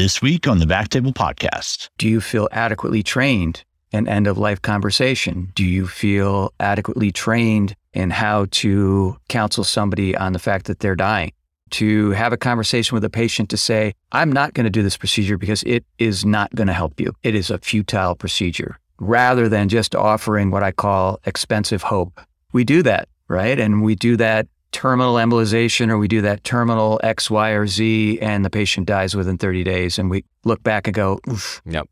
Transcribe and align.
This 0.00 0.22
week 0.22 0.48
on 0.48 0.60
the 0.60 0.64
Backtable 0.64 1.12
Podcast. 1.12 1.90
Do 1.98 2.08
you 2.08 2.22
feel 2.22 2.48
adequately 2.52 3.02
trained 3.02 3.64
in 3.92 4.08
end 4.08 4.26
of 4.26 4.38
life 4.38 4.62
conversation? 4.62 5.52
Do 5.54 5.62
you 5.62 5.86
feel 5.86 6.54
adequately 6.58 7.12
trained 7.12 7.76
in 7.92 8.08
how 8.08 8.46
to 8.52 9.18
counsel 9.28 9.62
somebody 9.62 10.16
on 10.16 10.32
the 10.32 10.38
fact 10.38 10.64
that 10.68 10.78
they're 10.80 10.96
dying? 10.96 11.32
To 11.72 12.12
have 12.12 12.32
a 12.32 12.38
conversation 12.38 12.94
with 12.94 13.04
a 13.04 13.10
patient 13.10 13.50
to 13.50 13.58
say, 13.58 13.92
I'm 14.10 14.32
not 14.32 14.54
going 14.54 14.64
to 14.64 14.70
do 14.70 14.82
this 14.82 14.96
procedure 14.96 15.36
because 15.36 15.62
it 15.64 15.84
is 15.98 16.24
not 16.24 16.54
going 16.54 16.68
to 16.68 16.72
help 16.72 16.98
you. 16.98 17.12
It 17.22 17.34
is 17.34 17.50
a 17.50 17.58
futile 17.58 18.14
procedure, 18.14 18.78
rather 19.00 19.50
than 19.50 19.68
just 19.68 19.94
offering 19.94 20.50
what 20.50 20.62
I 20.62 20.72
call 20.72 21.20
expensive 21.26 21.82
hope. 21.82 22.18
We 22.54 22.64
do 22.64 22.82
that, 22.84 23.06
right? 23.28 23.60
And 23.60 23.82
we 23.82 23.96
do 23.96 24.16
that 24.16 24.48
terminal 24.72 25.14
embolization 25.16 25.90
or 25.90 25.98
we 25.98 26.08
do 26.08 26.20
that 26.22 26.44
terminal 26.44 27.00
X, 27.02 27.30
Y, 27.30 27.50
or 27.50 27.66
Z, 27.66 28.18
and 28.20 28.44
the 28.44 28.50
patient 28.50 28.86
dies 28.86 29.14
within 29.14 29.38
30 29.38 29.64
days. 29.64 29.98
And 29.98 30.10
we 30.10 30.24
look 30.44 30.62
back 30.62 30.86
and 30.86 30.94
go, 30.94 31.20
Oof, 31.28 31.60
Yep. 31.66 31.88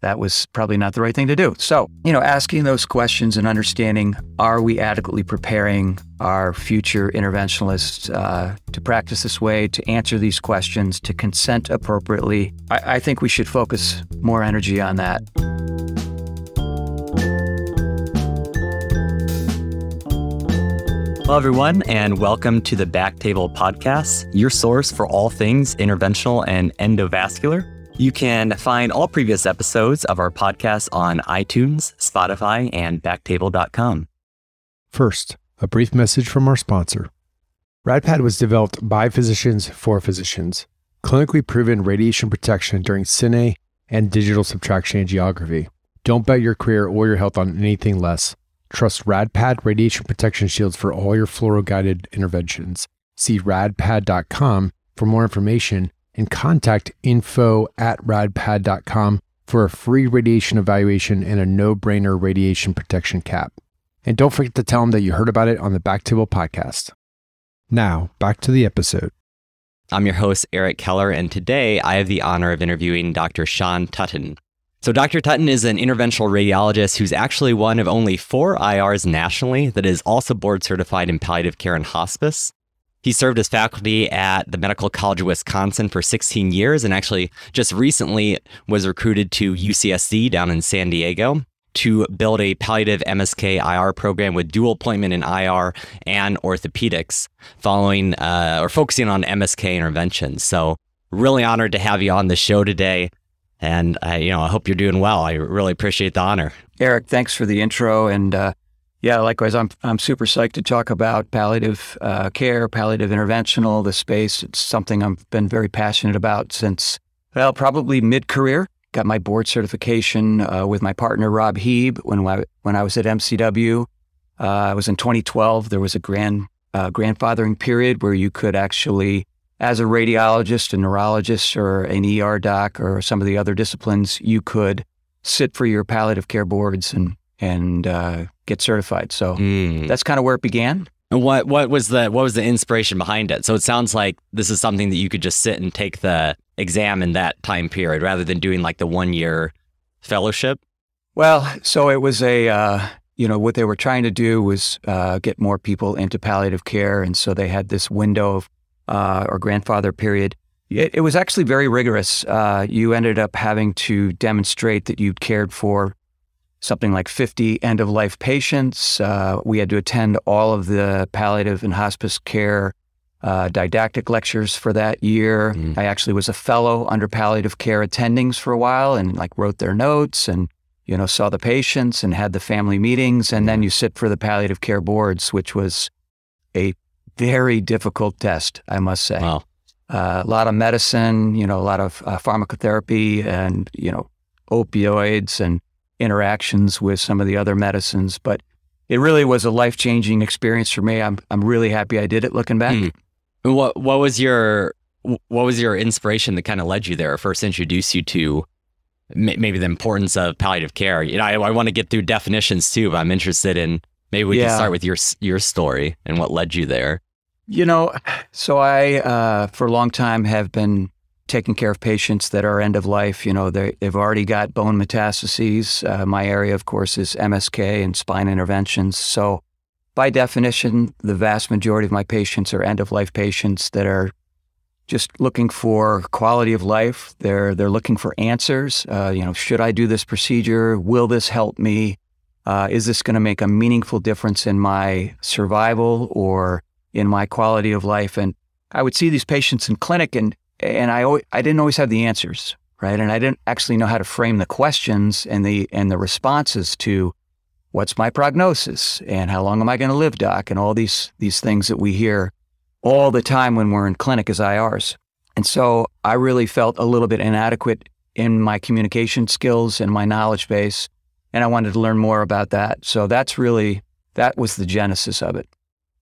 that 0.00 0.18
was 0.18 0.46
probably 0.52 0.76
not 0.76 0.94
the 0.94 1.00
right 1.00 1.14
thing 1.14 1.28
to 1.28 1.36
do. 1.36 1.54
So, 1.58 1.88
you 2.04 2.12
know, 2.12 2.20
asking 2.20 2.64
those 2.64 2.84
questions 2.86 3.36
and 3.36 3.46
understanding 3.46 4.14
are 4.38 4.60
we 4.60 4.80
adequately 4.80 5.22
preparing 5.22 5.98
our 6.20 6.52
future 6.52 7.10
interventionalists 7.14 8.12
uh, 8.14 8.56
to 8.72 8.80
practice 8.80 9.22
this 9.22 9.40
way, 9.40 9.68
to 9.68 9.88
answer 9.90 10.18
these 10.18 10.40
questions, 10.40 11.00
to 11.00 11.14
consent 11.14 11.70
appropriately? 11.70 12.52
I, 12.70 12.94
I 12.94 12.98
think 12.98 13.22
we 13.22 13.28
should 13.28 13.48
focus 13.48 14.02
more 14.20 14.42
energy 14.42 14.80
on 14.80 14.96
that. 14.96 15.22
Hello, 21.32 21.40
everyone, 21.40 21.80
and 21.88 22.18
welcome 22.18 22.60
to 22.60 22.76
the 22.76 22.84
Backtable 22.84 23.56
Podcast, 23.56 24.26
your 24.34 24.50
source 24.50 24.92
for 24.92 25.06
all 25.08 25.30
things 25.30 25.74
interventional 25.76 26.44
and 26.46 26.76
endovascular. 26.76 27.88
You 27.98 28.12
can 28.12 28.50
find 28.58 28.92
all 28.92 29.08
previous 29.08 29.46
episodes 29.46 30.04
of 30.04 30.18
our 30.18 30.30
podcast 30.30 30.90
on 30.92 31.20
iTunes, 31.20 31.96
Spotify, 31.96 32.68
and 32.74 33.02
backtable.com. 33.02 34.08
First, 34.90 35.38
a 35.62 35.66
brief 35.66 35.94
message 35.94 36.28
from 36.28 36.48
our 36.48 36.56
sponsor. 36.56 37.08
RadPad 37.88 38.20
was 38.20 38.36
developed 38.36 38.86
by 38.86 39.08
physicians 39.08 39.70
for 39.70 40.02
physicians, 40.02 40.66
clinically 41.02 41.46
proven 41.46 41.82
radiation 41.82 42.28
protection 42.28 42.82
during 42.82 43.04
cine 43.04 43.54
and 43.88 44.10
digital 44.10 44.44
subtraction 44.44 45.02
angiography. 45.02 45.68
Don't 46.04 46.26
bet 46.26 46.42
your 46.42 46.54
career 46.54 46.86
or 46.86 47.06
your 47.06 47.16
health 47.16 47.38
on 47.38 47.56
anything 47.56 47.98
less. 47.98 48.36
Trust 48.72 49.04
RadPad 49.04 49.64
radiation 49.64 50.04
protection 50.04 50.48
shields 50.48 50.76
for 50.76 50.92
all 50.92 51.14
your 51.14 51.26
fluoro 51.26 51.64
guided 51.64 52.08
interventions. 52.12 52.88
See 53.16 53.38
radpad.com 53.38 54.72
for 54.96 55.06
more 55.06 55.22
information 55.22 55.92
and 56.14 56.30
contact 56.30 56.90
info 57.02 57.68
at 57.76 58.02
radpad.com 58.04 59.20
for 59.46 59.64
a 59.64 59.70
free 59.70 60.06
radiation 60.06 60.56
evaluation 60.56 61.22
and 61.22 61.38
a 61.38 61.46
no 61.46 61.74
brainer 61.74 62.20
radiation 62.20 62.72
protection 62.72 63.20
cap. 63.20 63.52
And 64.04 64.16
don't 64.16 64.32
forget 64.32 64.54
to 64.54 64.62
tell 64.62 64.80
them 64.80 64.90
that 64.92 65.02
you 65.02 65.12
heard 65.12 65.28
about 65.28 65.48
it 65.48 65.58
on 65.58 65.72
the 65.72 65.80
Backtable 65.80 66.28
podcast. 66.28 66.90
Now, 67.70 68.10
back 68.18 68.40
to 68.40 68.50
the 68.50 68.64
episode. 68.64 69.12
I'm 69.90 70.06
your 70.06 70.14
host, 70.14 70.46
Eric 70.52 70.78
Keller, 70.78 71.10
and 71.10 71.30
today 71.30 71.78
I 71.80 71.96
have 71.96 72.08
the 72.08 72.22
honor 72.22 72.52
of 72.52 72.62
interviewing 72.62 73.12
Dr. 73.12 73.44
Sean 73.44 73.86
Tutton. 73.86 74.38
So, 74.82 74.90
Dr. 74.90 75.20
Tutton 75.20 75.48
is 75.48 75.64
an 75.64 75.76
interventional 75.76 76.28
radiologist 76.28 76.96
who's 76.96 77.12
actually 77.12 77.54
one 77.54 77.78
of 77.78 77.86
only 77.86 78.16
four 78.16 78.56
IRs 78.56 79.06
nationally 79.06 79.68
that 79.70 79.86
is 79.86 80.02
also 80.02 80.34
board 80.34 80.64
certified 80.64 81.08
in 81.08 81.20
palliative 81.20 81.56
care 81.56 81.76
and 81.76 81.86
hospice. 81.86 82.52
He 83.00 83.12
served 83.12 83.38
as 83.38 83.48
faculty 83.48 84.10
at 84.10 84.50
the 84.50 84.58
Medical 84.58 84.90
College 84.90 85.20
of 85.20 85.28
Wisconsin 85.28 85.88
for 85.88 86.02
16 86.02 86.50
years 86.50 86.82
and 86.82 86.92
actually 86.92 87.30
just 87.52 87.70
recently 87.70 88.40
was 88.66 88.84
recruited 88.84 89.30
to 89.32 89.54
UCSD 89.54 90.28
down 90.32 90.50
in 90.50 90.60
San 90.60 90.90
Diego 90.90 91.44
to 91.74 92.04
build 92.08 92.40
a 92.40 92.56
palliative 92.56 93.04
MSK 93.06 93.64
IR 93.64 93.92
program 93.92 94.34
with 94.34 94.50
dual 94.50 94.72
appointment 94.72 95.14
in 95.14 95.22
IR 95.22 95.74
and 96.08 96.42
orthopedics, 96.42 97.28
following 97.56 98.14
uh, 98.14 98.58
or 98.60 98.68
focusing 98.68 99.08
on 99.08 99.22
MSK 99.22 99.76
interventions. 99.76 100.42
So, 100.42 100.74
really 101.12 101.44
honored 101.44 101.70
to 101.70 101.78
have 101.78 102.02
you 102.02 102.10
on 102.10 102.26
the 102.26 102.36
show 102.36 102.64
today. 102.64 103.10
And 103.62 103.96
I, 104.02 104.16
you 104.16 104.30
know, 104.30 104.40
I 104.40 104.48
hope 104.48 104.66
you're 104.66 104.74
doing 104.74 104.98
well. 104.98 105.22
I 105.22 105.34
really 105.34 105.70
appreciate 105.70 106.14
the 106.14 106.20
honor. 106.20 106.52
Eric, 106.80 107.06
thanks 107.06 107.32
for 107.32 107.46
the 107.46 107.62
intro. 107.62 108.08
And 108.08 108.34
uh, 108.34 108.54
yeah, 109.02 109.20
likewise, 109.20 109.54
I'm, 109.54 109.70
I'm 109.84 110.00
super 110.00 110.26
psyched 110.26 110.52
to 110.52 110.62
talk 110.62 110.90
about 110.90 111.30
palliative 111.30 111.96
uh, 112.00 112.30
care, 112.30 112.68
palliative 112.68 113.10
interventional, 113.10 113.84
the 113.84 113.92
space. 113.92 114.42
It's 114.42 114.58
something 114.58 115.04
I've 115.04 115.28
been 115.30 115.48
very 115.48 115.68
passionate 115.68 116.16
about 116.16 116.52
since, 116.52 116.98
well, 117.36 117.52
probably 117.52 118.00
mid 118.00 118.26
career. 118.26 118.66
Got 118.90 119.06
my 119.06 119.18
board 119.18 119.46
certification 119.46 120.40
uh, 120.40 120.66
with 120.66 120.82
my 120.82 120.92
partner, 120.92 121.30
Rob 121.30 121.56
Hieb, 121.56 121.98
when, 122.04 122.26
I, 122.26 122.44
when 122.62 122.74
I 122.74 122.82
was 122.82 122.96
at 122.96 123.04
MCW. 123.04 123.86
Uh, 124.40 124.44
I 124.44 124.74
was 124.74 124.88
in 124.88 124.96
2012. 124.96 125.70
There 125.70 125.80
was 125.80 125.94
a 125.94 126.00
grand 126.00 126.46
uh, 126.74 126.90
grandfathering 126.90 127.56
period 127.56 128.02
where 128.02 128.12
you 128.12 128.30
could 128.30 128.56
actually 128.56 129.24
as 129.62 129.80
a 129.80 129.84
radiologist, 129.84 130.74
a 130.74 130.76
neurologist, 130.76 131.56
or 131.56 131.84
an 131.84 132.04
ER 132.04 132.38
doc, 132.38 132.78
or 132.80 133.00
some 133.00 133.20
of 133.22 133.26
the 133.26 133.38
other 133.38 133.54
disciplines, 133.54 134.20
you 134.20 134.42
could 134.42 134.84
sit 135.22 135.54
for 135.54 135.64
your 135.64 135.84
palliative 135.84 136.28
care 136.28 136.44
boards 136.44 136.92
and 136.92 137.16
and 137.38 137.86
uh, 137.86 138.26
get 138.46 138.60
certified. 138.60 139.10
So 139.12 139.36
Mm. 139.36 139.88
that's 139.88 140.02
kind 140.02 140.18
of 140.18 140.24
where 140.24 140.34
it 140.34 140.42
began. 140.42 140.86
And 141.10 141.22
what 141.22 141.46
what 141.46 141.70
was 141.70 141.88
the 141.88 142.10
what 142.10 142.22
was 142.22 142.34
the 142.34 142.42
inspiration 142.44 142.98
behind 142.98 143.30
it? 143.30 143.44
So 143.44 143.54
it 143.54 143.62
sounds 143.62 143.94
like 143.94 144.16
this 144.32 144.50
is 144.50 144.60
something 144.60 144.90
that 144.90 144.96
you 144.96 145.08
could 145.08 145.22
just 145.22 145.38
sit 145.40 145.60
and 145.60 145.72
take 145.72 146.00
the 146.00 146.36
exam 146.58 147.02
in 147.02 147.12
that 147.12 147.42
time 147.42 147.68
period 147.68 148.02
rather 148.02 148.24
than 148.24 148.38
doing 148.40 148.62
like 148.62 148.78
the 148.78 148.86
one 148.86 149.12
year 149.12 149.52
fellowship. 150.00 150.60
Well, 151.14 151.46
so 151.62 151.90
it 151.90 152.00
was 152.00 152.22
a 152.22 152.48
uh, 152.48 152.80
you 153.16 153.28
know 153.28 153.38
what 153.38 153.54
they 153.54 153.64
were 153.64 153.76
trying 153.76 154.02
to 154.04 154.10
do 154.10 154.42
was 154.42 154.80
uh, 154.86 155.18
get 155.18 155.38
more 155.38 155.58
people 155.58 155.94
into 155.94 156.18
palliative 156.18 156.64
care, 156.64 157.02
and 157.02 157.16
so 157.16 157.34
they 157.34 157.48
had 157.48 157.68
this 157.68 157.90
window 157.90 158.36
of 158.36 158.48
uh, 158.92 159.24
or 159.28 159.38
grandfather 159.38 159.90
period. 159.90 160.36
It, 160.68 160.94
it 160.94 161.00
was 161.00 161.16
actually 161.16 161.44
very 161.44 161.66
rigorous. 161.66 162.24
Uh, 162.24 162.66
you 162.68 162.92
ended 162.92 163.18
up 163.18 163.34
having 163.34 163.72
to 163.74 164.12
demonstrate 164.12 164.84
that 164.84 165.00
you 165.00 165.14
cared 165.14 165.52
for 165.52 165.96
something 166.60 166.92
like 166.92 167.08
50 167.08 167.60
end 167.62 167.80
of 167.80 167.88
life 167.88 168.18
patients. 168.18 169.00
Uh, 169.00 169.40
we 169.44 169.58
had 169.58 169.70
to 169.70 169.78
attend 169.78 170.18
all 170.26 170.52
of 170.52 170.66
the 170.66 171.08
palliative 171.12 171.64
and 171.64 171.74
hospice 171.74 172.18
care 172.18 172.74
uh, 173.22 173.48
didactic 173.48 174.10
lectures 174.10 174.56
for 174.56 174.72
that 174.74 175.02
year. 175.02 175.54
Mm. 175.54 175.78
I 175.78 175.84
actually 175.84 176.12
was 176.12 176.28
a 176.28 176.34
fellow 176.34 176.86
under 176.88 177.08
palliative 177.08 177.56
care 177.56 177.84
attendings 177.84 178.38
for 178.38 178.52
a 178.52 178.58
while 178.58 178.94
and 178.94 179.16
like 179.16 179.30
wrote 179.38 179.58
their 179.58 179.74
notes 179.74 180.28
and 180.28 180.48
you 180.84 180.96
know 180.96 181.06
saw 181.06 181.30
the 181.30 181.38
patients 181.38 182.04
and 182.04 182.12
had 182.14 182.32
the 182.32 182.40
family 182.40 182.78
meetings 182.78 183.32
and 183.32 183.48
then 183.48 183.62
you 183.62 183.70
sit 183.70 183.96
for 183.96 184.08
the 184.08 184.16
palliative 184.16 184.60
care 184.60 184.80
boards, 184.80 185.32
which 185.32 185.54
was 185.54 185.90
a 186.54 186.74
very 187.16 187.60
difficult 187.60 188.18
test, 188.18 188.62
I 188.68 188.78
must 188.78 189.04
say. 189.04 189.20
Wow. 189.20 189.44
Uh, 189.88 190.22
a 190.24 190.28
lot 190.28 190.46
of 190.46 190.54
medicine, 190.54 191.34
you 191.34 191.46
know, 191.46 191.58
a 191.58 191.62
lot 191.62 191.80
of 191.80 192.02
uh, 192.06 192.18
pharmacotherapy 192.18 193.24
and, 193.24 193.68
you 193.74 193.92
know, 193.92 194.08
opioids 194.50 195.40
and 195.40 195.60
interactions 195.98 196.80
with 196.80 196.98
some 196.98 197.20
of 197.20 197.26
the 197.26 197.36
other 197.36 197.54
medicines. 197.54 198.18
But 198.18 198.42
it 198.88 198.98
really 198.98 199.24
was 199.24 199.44
a 199.44 199.50
life 199.50 199.76
changing 199.76 200.22
experience 200.22 200.70
for 200.70 200.82
me. 200.82 201.02
I'm, 201.02 201.18
I'm 201.30 201.44
really 201.44 201.70
happy 201.70 201.98
I 201.98 202.06
did 202.06 202.24
it 202.24 202.32
looking 202.32 202.58
back. 202.58 202.74
And 202.74 202.92
What 203.44 203.76
what 203.76 203.98
was 203.98 204.20
your 204.20 204.74
what 205.02 205.44
was 205.44 205.60
your 205.60 205.76
inspiration 205.76 206.36
that 206.36 206.42
kind 206.42 206.60
of 206.60 206.66
led 206.68 206.86
you 206.86 206.94
there, 206.94 207.12
or 207.12 207.18
first 207.18 207.42
introduced 207.42 207.92
you 207.94 208.02
to 208.02 208.44
maybe 209.14 209.58
the 209.58 209.66
importance 209.66 210.16
of 210.16 210.38
palliative 210.38 210.74
care? 210.74 211.02
You 211.02 211.18
know, 211.18 211.24
I, 211.24 211.32
I 211.32 211.50
want 211.50 211.66
to 211.66 211.72
get 211.72 211.90
through 211.90 212.02
definitions 212.02 212.70
too, 212.70 212.90
but 212.90 212.98
I'm 212.98 213.10
interested 213.10 213.56
in 213.56 213.82
maybe 214.12 214.24
we 214.24 214.38
Yeah. 214.38 214.48
can 214.48 214.56
start 214.56 214.70
with 214.70 214.84
your 214.84 214.96
your 215.20 215.38
story 215.38 215.96
and 216.06 216.18
what 216.18 216.30
led 216.30 216.54
you 216.54 216.66
there. 216.66 217.00
You 217.48 217.64
know, 217.66 217.92
so 218.30 218.58
I, 218.58 219.00
uh, 219.00 219.48
for 219.48 219.66
a 219.66 219.72
long 219.72 219.90
time, 219.90 220.24
have 220.24 220.52
been 220.52 220.90
taking 221.26 221.54
care 221.54 221.70
of 221.70 221.80
patients 221.80 222.28
that 222.28 222.44
are 222.44 222.60
end 222.60 222.76
of 222.76 222.86
life. 222.86 223.26
You 223.26 223.32
know, 223.32 223.50
they, 223.50 223.76
they've 223.80 223.96
already 223.96 224.24
got 224.24 224.54
bone 224.54 224.78
metastases. 224.78 225.82
Uh, 225.88 226.06
my 226.06 226.26
area, 226.26 226.54
of 226.54 226.64
course, 226.66 226.96
is 226.98 227.16
MSK 227.18 227.82
and 227.82 227.96
spine 227.96 228.28
interventions. 228.28 228.96
So, 228.96 229.42
by 229.94 230.08
definition, 230.10 230.94
the 231.02 231.14
vast 231.14 231.50
majority 231.50 231.86
of 231.86 231.92
my 231.92 232.04
patients 232.04 232.54
are 232.54 232.62
end 232.62 232.80
of 232.80 232.92
life 232.92 233.12
patients 233.12 233.70
that 233.70 233.86
are 233.86 234.10
just 234.86 235.20
looking 235.20 235.48
for 235.48 236.02
quality 236.12 236.52
of 236.52 236.62
life. 236.62 237.14
They're 237.18 237.54
they're 237.54 237.70
looking 237.70 237.96
for 237.96 238.14
answers. 238.18 238.86
Uh, 238.88 239.12
you 239.14 239.24
know, 239.24 239.32
should 239.32 239.60
I 239.60 239.72
do 239.72 239.86
this 239.86 240.04
procedure? 240.04 240.78
Will 240.78 241.08
this 241.08 241.28
help 241.28 241.58
me? 241.58 241.98
Uh, 242.44 242.68
is 242.70 242.86
this 242.86 243.02
going 243.02 243.14
to 243.14 243.20
make 243.20 243.40
a 243.40 243.48
meaningful 243.48 244.00
difference 244.00 244.46
in 244.46 244.58
my 244.58 245.14
survival 245.20 246.08
or 246.10 246.62
in 246.92 247.06
my 247.06 247.26
quality 247.26 247.72
of 247.72 247.84
life? 247.84 248.16
And 248.16 248.34
I 248.72 248.82
would 248.82 248.94
see 248.94 249.10
these 249.10 249.24
patients 249.24 249.68
in 249.68 249.76
clinic, 249.76 250.16
and 250.16 250.34
and 250.60 250.90
I 250.90 251.02
always, 251.02 251.24
I 251.32 251.42
didn't 251.42 251.60
always 251.60 251.76
have 251.76 251.90
the 251.90 252.04
answers, 252.04 252.56
right? 252.80 252.98
And 252.98 253.12
I 253.12 253.18
didn't 253.18 253.40
actually 253.46 253.76
know 253.76 253.86
how 253.86 253.98
to 253.98 254.04
frame 254.04 254.38
the 254.38 254.46
questions 254.46 255.26
and 255.26 255.44
the 255.44 255.68
and 255.72 255.90
the 255.90 255.98
responses 255.98 256.76
to 256.78 257.14
what's 257.72 257.98
my 257.98 258.10
prognosis 258.10 259.00
and 259.06 259.30
how 259.30 259.42
long 259.42 259.60
am 259.60 259.68
I 259.68 259.76
going 259.76 259.90
to 259.90 259.96
live, 259.96 260.16
doc, 260.16 260.50
and 260.50 260.58
all 260.58 260.74
these 260.74 261.12
these 261.18 261.40
things 261.40 261.68
that 261.68 261.78
we 261.78 261.92
hear 261.92 262.32
all 262.82 263.10
the 263.10 263.22
time 263.22 263.54
when 263.54 263.70
we're 263.70 263.86
in 263.86 263.94
clinic 263.94 264.28
as 264.28 264.40
IRs. 264.40 264.96
And 265.36 265.42
And 265.42 265.46
so 265.46 265.86
I 266.04 266.14
really 266.14 266.46
felt 266.46 266.78
a 266.78 266.84
little 266.84 267.08
bit 267.08 267.20
inadequate 267.20 267.88
in 268.14 268.40
my 268.40 268.58
communication 268.58 269.26
skills 269.26 269.80
and 269.80 269.90
my 269.90 270.04
knowledge 270.04 270.48
base. 270.48 270.88
And 271.32 271.42
I 271.42 271.46
wanted 271.46 271.72
to 271.72 271.80
learn 271.80 271.98
more 271.98 272.22
about 272.22 272.50
that. 272.50 272.84
So 272.84 273.06
that's 273.06 273.38
really, 273.38 273.82
that 274.14 274.36
was 274.36 274.56
the 274.56 274.66
genesis 274.66 275.22
of 275.22 275.36
it. 275.36 275.48